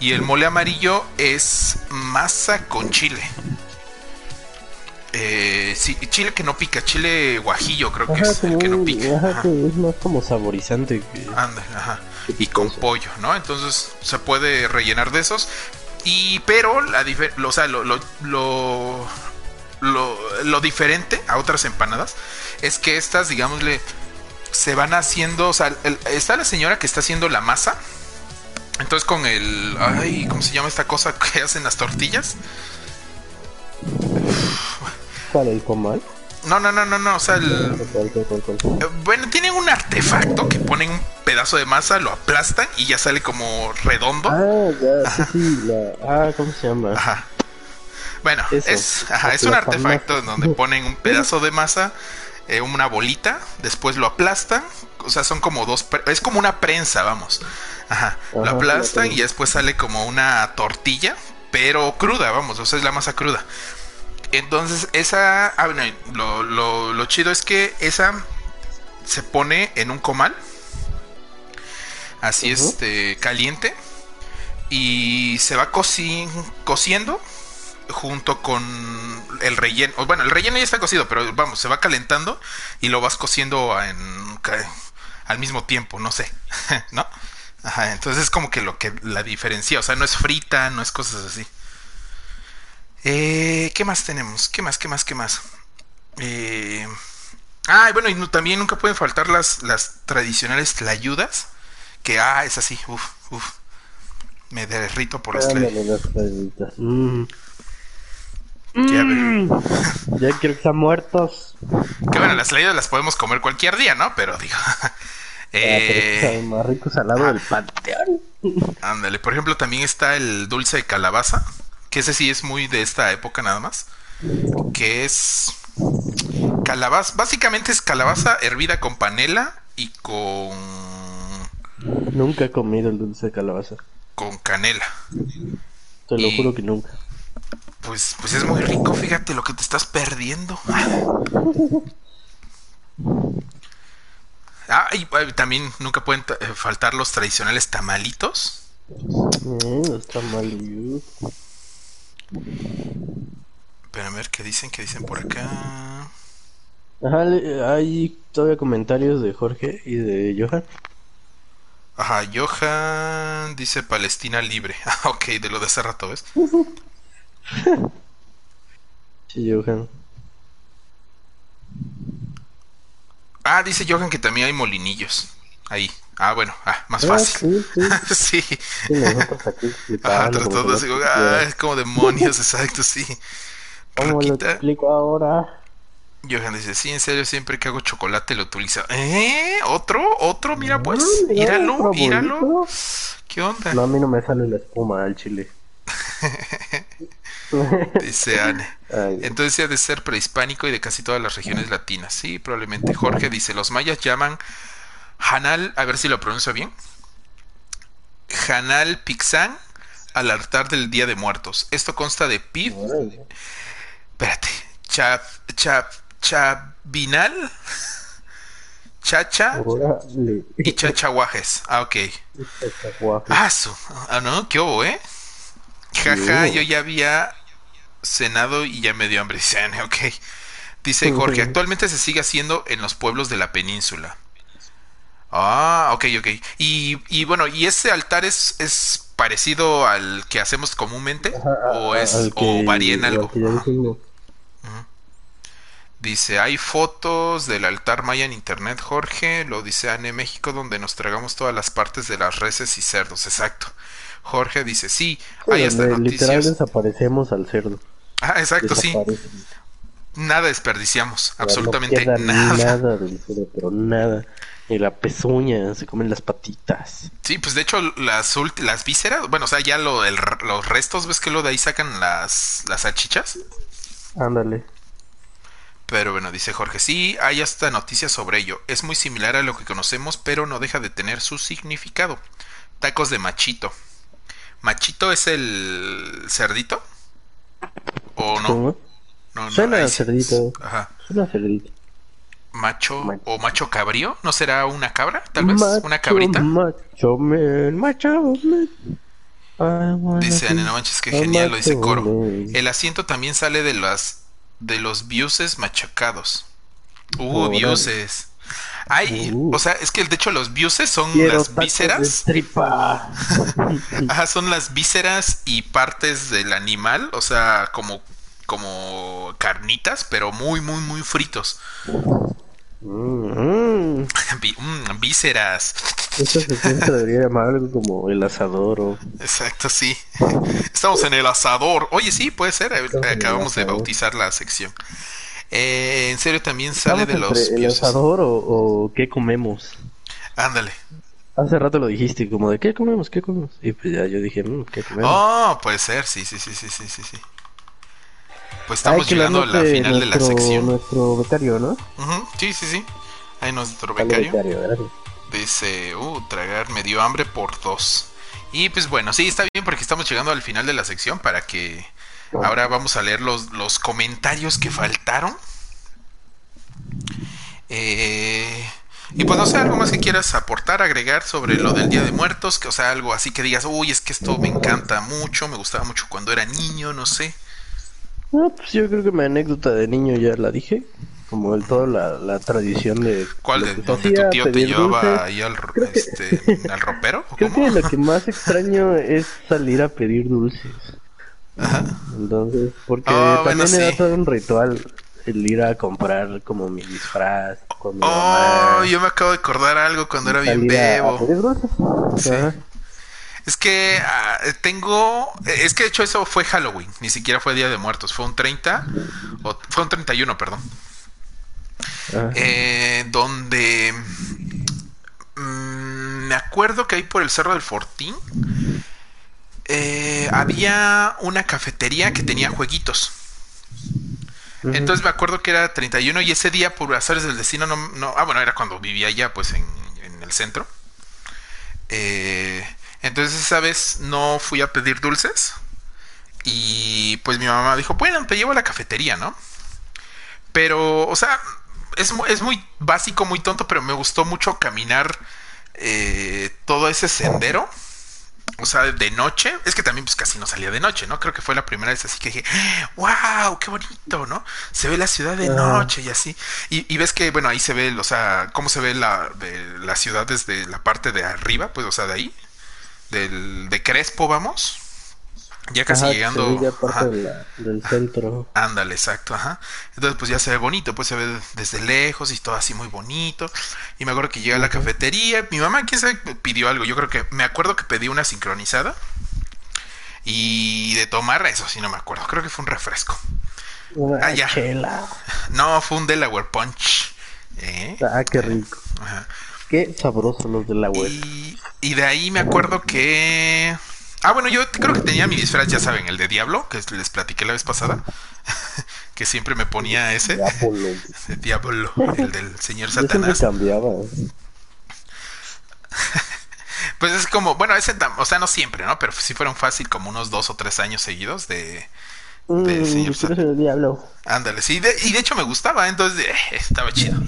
[0.00, 3.22] Y el mole amarillo es masa con chile.
[5.18, 9.06] Eh, sí, chile que no pica, chile guajillo creo que es el que no pica.
[9.44, 11.02] es más como saborizante.
[11.34, 12.00] Anda, ajá.
[12.38, 13.34] Y con pollo, ¿no?
[13.34, 15.48] Entonces se puede rellenar de esos.
[16.04, 17.02] Y pero la
[17.42, 19.08] o sea, lo, lo, lo,
[19.80, 22.14] lo, diferente a otras empanadas
[22.60, 23.80] es que estas, digámosle,
[24.50, 25.74] se van haciendo, o sea,
[26.10, 27.78] está la señora que está haciendo la masa.
[28.80, 32.36] Entonces con el, ay, ¿cómo se llama esta cosa que hacen las tortillas?
[35.34, 36.00] El comal?
[36.46, 37.76] No, no, no, no, no, o sea, el...
[39.02, 43.20] Bueno, tienen un artefacto que ponen un pedazo de masa, lo aplastan y ya sale
[43.20, 44.30] como redondo.
[44.30, 45.92] Ah, ya, sí, la...
[46.08, 46.92] Ah, ¿cómo se llama?
[46.92, 47.24] Ajá.
[48.22, 51.92] Bueno, es, ajá, es un artefacto donde ponen un pedazo de masa,
[52.48, 54.64] eh, una bolita, después lo aplastan,
[55.04, 57.40] o sea, son como dos, es como una prensa, vamos.
[57.88, 61.16] Ajá, lo aplastan y después sale como una tortilla,
[61.50, 63.44] pero cruda, vamos, o sea, es la masa cruda.
[64.32, 65.48] Entonces, esa.
[65.48, 65.68] Ah,
[66.12, 68.24] lo, lo, chido es que esa
[69.04, 70.34] se pone en un comal.
[72.20, 73.74] Así, este, caliente.
[74.68, 77.20] Y se va cociendo
[77.90, 78.64] junto con
[79.42, 79.94] el relleno.
[80.06, 82.40] Bueno, el relleno ya está cocido, pero vamos, se va calentando
[82.80, 84.40] y lo vas cociendo en,
[85.26, 86.30] al mismo tiempo, no sé,
[86.90, 87.06] ¿no?
[87.62, 90.82] Ajá, entonces es como que lo que la diferencia, o sea, no es frita, no
[90.82, 91.46] es cosas así.
[93.08, 94.48] Eh, ¿Qué más tenemos?
[94.48, 94.78] ¿Qué más?
[94.78, 95.04] ¿Qué más?
[95.04, 95.40] ¿Qué más?
[96.18, 96.88] Eh,
[97.68, 101.46] ah, bueno, y también nunca pueden faltar las, las tradicionales tlayudas.
[102.02, 103.52] Que, ah, es así, uff, uff.
[104.50, 106.00] Me derrito por las tlayudas.
[106.78, 107.24] Mm.
[110.18, 111.56] Ya, quiero que están muertos.
[112.12, 114.14] Que bueno, las tlayudas las podemos comer cualquier día, ¿no?
[114.16, 114.56] Pero digo.
[115.54, 118.20] Ah, eh, más ricos al lado del panteón.
[118.82, 121.46] Ándale, por ejemplo, también está el dulce de calabaza
[121.96, 123.86] que ese sí es muy de esta época nada más,
[124.74, 125.50] que es
[126.62, 130.50] calabaza, básicamente es calabaza hervida con panela y con...
[132.12, 133.76] Nunca he comido el dulce de calabaza.
[134.14, 134.84] Con canela.
[136.06, 136.90] Te lo juro que nunca.
[137.80, 140.60] Pues, pues es muy rico, fíjate lo que te estás perdiendo.
[144.68, 148.64] Ah, y también nunca pueden eh, faltar los tradicionales tamalitos.
[148.88, 151.04] Mm, los tamalitos.
[153.90, 156.10] Pero a ver qué dicen, qué dicen por acá.
[157.02, 157.22] Ajá,
[157.72, 160.64] hay todavía comentarios de Jorge y de Johan.
[161.96, 164.74] Ajá, Johan dice Palestina libre.
[164.86, 166.24] Ah, ok, de lo de hace rato, ¿ves?
[169.28, 169.88] sí, Johan.
[173.44, 175.28] Ah, dice Johan que también hay molinillos.
[175.68, 175.90] Ahí.
[176.18, 177.64] Ah, bueno, ah, más ah, fácil.
[178.10, 178.58] Sí, sí.
[180.02, 180.30] ah,
[181.46, 183.04] es como demonios, exacto, sí.
[183.94, 185.60] ¿Cómo lo explico ahora?
[186.28, 188.82] Johan dice, sí, en serio, siempre que hago chocolate lo utilizo.
[188.88, 189.58] ¿Eh?
[189.66, 190.02] ¿Otro?
[190.20, 190.56] ¿Otro?
[190.56, 192.66] Mira, pues, míralo, míralo.
[193.28, 193.74] ¿Qué onda?
[193.74, 195.48] No, a mí no me sale la espuma al chile.
[198.00, 198.66] Dice Anne.
[199.22, 202.12] Entonces ha de ser prehispánico y de casi todas las regiones latinas.
[202.12, 202.94] Sí, probablemente.
[202.94, 204.38] Jorge dice, los mayas llaman
[205.18, 206.72] Hanal, a ver si lo pronuncio bien.
[208.48, 209.56] Hanal Pixan
[210.14, 211.68] al altar del Día de Muertos.
[211.70, 212.74] Esto consta de pib.
[214.12, 214.48] Espérate.
[214.88, 215.22] Chap,
[215.54, 215.92] chap,
[216.22, 217.50] chabinal.
[219.02, 219.62] Chacha
[220.58, 221.62] y chachaguajes.
[221.68, 221.96] Ah, ok.
[223.28, 223.76] Ah, su.
[224.08, 225.00] Ah, no, qué hubo, eh.
[225.94, 227.34] Jaja, yo ya había
[228.02, 229.38] cenado y ya me dio hambre.
[229.84, 229.96] Ok.
[230.82, 234.16] Dice Jorge, actualmente se sigue haciendo en los pueblos de la península.
[235.30, 236.28] Ah, ok, ok.
[236.58, 241.34] Y, y bueno, ¿y ese altar es, es parecido al que hacemos comúnmente?
[241.74, 243.30] ¿O, es, o varía en algo?
[245.98, 250.94] Dice, hay fotos del altar maya en internet, Jorge, lo dice Ane México, donde nos
[250.94, 253.66] tragamos todas las partes de las reses y cerdos, exacto.
[254.22, 255.18] Jorge dice, sí,
[255.50, 256.20] hay hasta noticias.
[256.20, 257.80] Literal desaparecemos al cerdo.
[258.20, 258.94] Ah, exacto, sí.
[260.14, 262.56] Nada desperdiciamos, absolutamente nada.
[262.78, 262.98] Nada
[263.54, 264.24] pero nada.
[264.68, 267.12] Y la pezuña, se comen las patitas.
[267.22, 271.20] Sí, pues de hecho las las vísceras, bueno, o sea, ya lo, los restos, ¿ves
[271.20, 273.38] que lo de ahí sacan las, las salchichas?
[274.16, 274.64] Ándale.
[275.86, 278.60] Pero bueno, dice Jorge, sí, hay hasta noticias sobre ello.
[278.66, 282.18] Es muy similar a lo que conocemos, pero no deja de tener su significado.
[282.80, 283.72] Tacos de machito.
[284.62, 286.82] ¿Machito es el cerdito?
[288.16, 288.76] ¿O no?
[289.34, 290.52] No, Suena cerdito.
[290.60, 290.90] Ajá.
[291.06, 291.70] Suena cerdito.
[292.56, 295.22] Macho, o macho cabrío, ¿no será una cabra?
[295.32, 296.40] Tal vez, una cabrita.
[296.40, 298.32] Macho macho
[300.20, 302.24] Dice Ana, no manches, que genial, lo dice Coro.
[302.26, 304.24] El asiento también sale de las
[304.60, 306.46] de los biuses machacados.
[307.18, 308.28] Uh, biuses.
[308.88, 309.54] Ay, uh.
[309.54, 312.24] o sea, es que de hecho los biuses son las vísceras.
[314.08, 318.00] Ajá, son las vísceras y partes del animal, o sea, como
[318.44, 321.58] como carnitas, pero muy muy muy fritos.
[322.80, 325.74] Mm, mm, vísceras.
[326.10, 328.98] Sección se debería llamar algo como el asador o...
[329.20, 329.96] Exacto, sí.
[330.72, 331.88] Estamos en el asador.
[331.90, 332.72] Oye, sí, puede ser.
[332.72, 334.72] Acabamos de bautizar la sección.
[335.50, 337.50] Eh, en serio, también sale de los...
[337.50, 339.78] ¿El asador o, qué comemos?
[340.36, 340.72] Ándale.
[341.36, 343.50] Hace rato lo dijiste, como de qué comemos, qué comemos.
[343.60, 345.10] Y pues ya yo dije, mm, ¿qué comemos?
[345.14, 347.18] Oh, puede ser, sí, sí, sí, sí, sí, sí.
[348.66, 350.66] Pues estamos llegando a la final de la sección.
[350.66, 351.76] Nuestro becario, ¿no?
[352.38, 352.84] Sí, sí, sí.
[353.40, 354.32] Ahí nuestro becario.
[355.32, 358.08] Dice, uh, tragar me dio hambre por dos.
[358.52, 361.46] Y pues bueno, sí, está bien porque estamos llegando al final de la sección para
[361.46, 361.86] que
[362.32, 365.36] ahora vamos a leer los, los comentarios que faltaron.
[367.68, 368.70] Eh,
[369.14, 372.12] y pues no sé, algo más que quieras aportar, agregar sobre lo del Día de
[372.12, 375.48] Muertos, que o sea, algo así que digas, uy, es que esto me encanta mucho,
[375.48, 377.34] me gustaba mucho cuando era niño, no sé.
[378.36, 380.82] No, pues yo creo que mi anécdota de niño ya la dije.
[381.30, 383.26] Como el todo la, la tradición de.
[383.40, 383.62] ¿Cuál?
[383.62, 385.56] ¿De donde tu tío te llevaba ahí al,
[385.94, 387.24] este, al ropero?
[387.36, 390.70] Creo que lo que más extraño es salir a pedir dulces.
[391.56, 391.84] Ajá.
[392.16, 394.78] Entonces, porque oh, también era todo un ritual
[395.24, 397.58] el ir a comprar como mi disfraz.
[397.78, 401.26] Con mi oh, yo me acabo de acordar algo cuando era bien bebo.
[402.18, 402.30] Sí.
[403.46, 405.32] Es que ah, tengo.
[405.46, 408.12] Es que de hecho eso fue Halloween, ni siquiera fue Día de Muertos.
[408.12, 408.86] Fue un 30.
[409.44, 410.60] O, fue un 31, perdón.
[412.12, 412.30] Ah.
[412.34, 413.94] Eh, donde.
[415.36, 418.16] Mm, me acuerdo que ahí por el Cerro del Fortín.
[419.66, 423.12] Eh, había una cafetería que tenía jueguitos.
[424.64, 428.14] Entonces me acuerdo que era 31 y ese día por azares del destino no, no
[428.16, 429.64] ah bueno era cuando vivía allá pues en,
[430.02, 430.66] en el centro
[431.88, 432.66] eh,
[433.02, 435.54] entonces esa vez no fui a pedir dulces.
[436.44, 439.36] Y pues mi mamá dijo, bueno, te llevo a la cafetería, ¿no?
[440.52, 441.40] Pero, o sea,
[441.96, 445.18] es, es muy básico, muy tonto, pero me gustó mucho caminar
[445.74, 447.68] eh, todo ese sendero.
[448.58, 451.20] O sea, de noche, es que también pues casi no salía de noche, ¿no?
[451.20, 452.44] Creo que fue la primera vez así que dije,
[452.96, 454.44] wow, qué bonito, ¿no?
[454.72, 456.34] Se ve la ciudad de noche y así.
[456.70, 459.94] Y, ves que, bueno, ahí se ve, o sea, cómo se ve la, de, la
[459.94, 462.34] ciudad desde la parte de arriba, pues, o sea, de ahí,
[463.10, 464.78] del, de Crespo, vamos.
[465.72, 466.60] Ya casi llegando.
[467.58, 468.48] del centro.
[468.54, 469.58] Ándale, exacto, ajá.
[469.96, 472.86] Entonces, pues ya se ve bonito, pues se ve desde lejos y todo así muy
[472.86, 473.50] bonito.
[473.98, 475.46] Y me acuerdo que llega a la cafetería.
[475.50, 476.84] Mi mamá, quién sabe, pidió algo.
[476.84, 478.94] Yo creo que me acuerdo que pedí una sincronizada.
[480.24, 482.26] Y de tomar, eso sí no me acuerdo.
[482.26, 483.18] Creo que fue un refresco.
[483.94, 485.04] Una ah, chela.
[485.50, 487.14] No, fue un Delaware Punch.
[487.58, 487.96] ¿Eh?
[488.02, 488.78] Ah, qué rico.
[489.00, 489.26] Ajá.
[489.68, 491.10] Qué sabrosos los Delaware.
[491.10, 493.76] Y, y de ahí me acuerdo que.
[494.22, 497.10] Ah, bueno, yo creo que tenía mi disfraz, ya saben, el de Diablo, que les
[497.10, 498.02] platiqué la vez pasada.
[499.14, 500.36] que siempre me ponía ese.
[500.36, 500.88] Diablo.
[501.28, 503.40] El Diablo, el del señor Satanás.
[503.40, 503.88] cambiaba.
[506.98, 508.98] pues es como, bueno, ese, o sea, no siempre, ¿no?
[508.98, 511.88] Pero sí fueron fácil como unos dos o tres años seguidos de,
[512.48, 513.56] de mm, señor Satanás.
[514.24, 517.18] Ándale, sí, y de hecho me gustaba, entonces eh, estaba chido.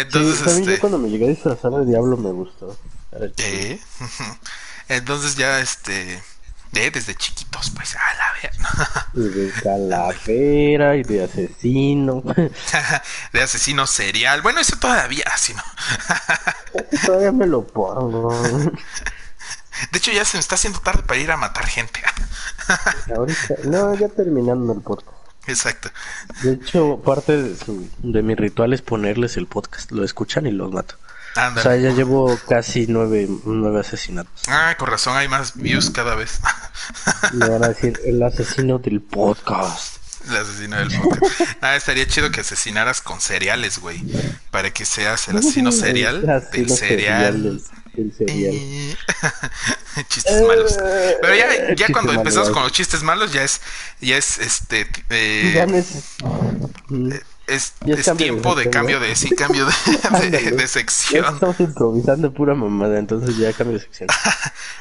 [0.00, 0.78] Entonces, este...
[0.78, 2.76] cuando me llegué a disfrazar de diablo me gustó.
[3.38, 3.80] ¿Eh?
[4.88, 6.22] Entonces ya este
[6.72, 8.52] desde chiquitos, pues a la ver.
[9.14, 12.22] y de calavera y de asesino.
[13.32, 14.42] de asesino serial.
[14.42, 15.62] Bueno, eso todavía, así no.
[17.04, 18.30] todavía me lo pongo.
[19.92, 22.00] De hecho, ya se me está haciendo tarde para ir a matar gente.
[23.14, 25.15] Ahorita, no, ya terminando el podcast.
[25.46, 25.90] Exacto.
[26.42, 29.92] De hecho, parte de, su, de mi ritual es ponerles el podcast.
[29.92, 30.96] Lo escuchan y los mato.
[31.56, 34.42] O sea, ya llevo casi nueve, nueve asesinatos.
[34.48, 36.40] Ah, con razón, hay más views cada vez.
[37.34, 39.98] Le van a decir el asesino del podcast.
[40.26, 41.40] El asesino del podcast.
[41.60, 44.02] Ah, estaría chido que asesinaras con cereales, güey.
[44.50, 47.60] Para que seas el asesino serial del cereal.
[47.96, 48.54] Del, cereal.
[50.08, 50.78] chistes malos.
[51.22, 53.60] Pero ya, ya cuando empezamos con los chistes malos, ya es,
[54.00, 54.86] ya es este.
[55.10, 55.66] Eh,
[57.46, 57.74] es,
[58.16, 59.72] tiempo de, cambio de sí, cambio de,
[60.68, 61.24] sección.
[61.32, 64.08] estamos improvisando pura mamada, entonces ya cambio de sección.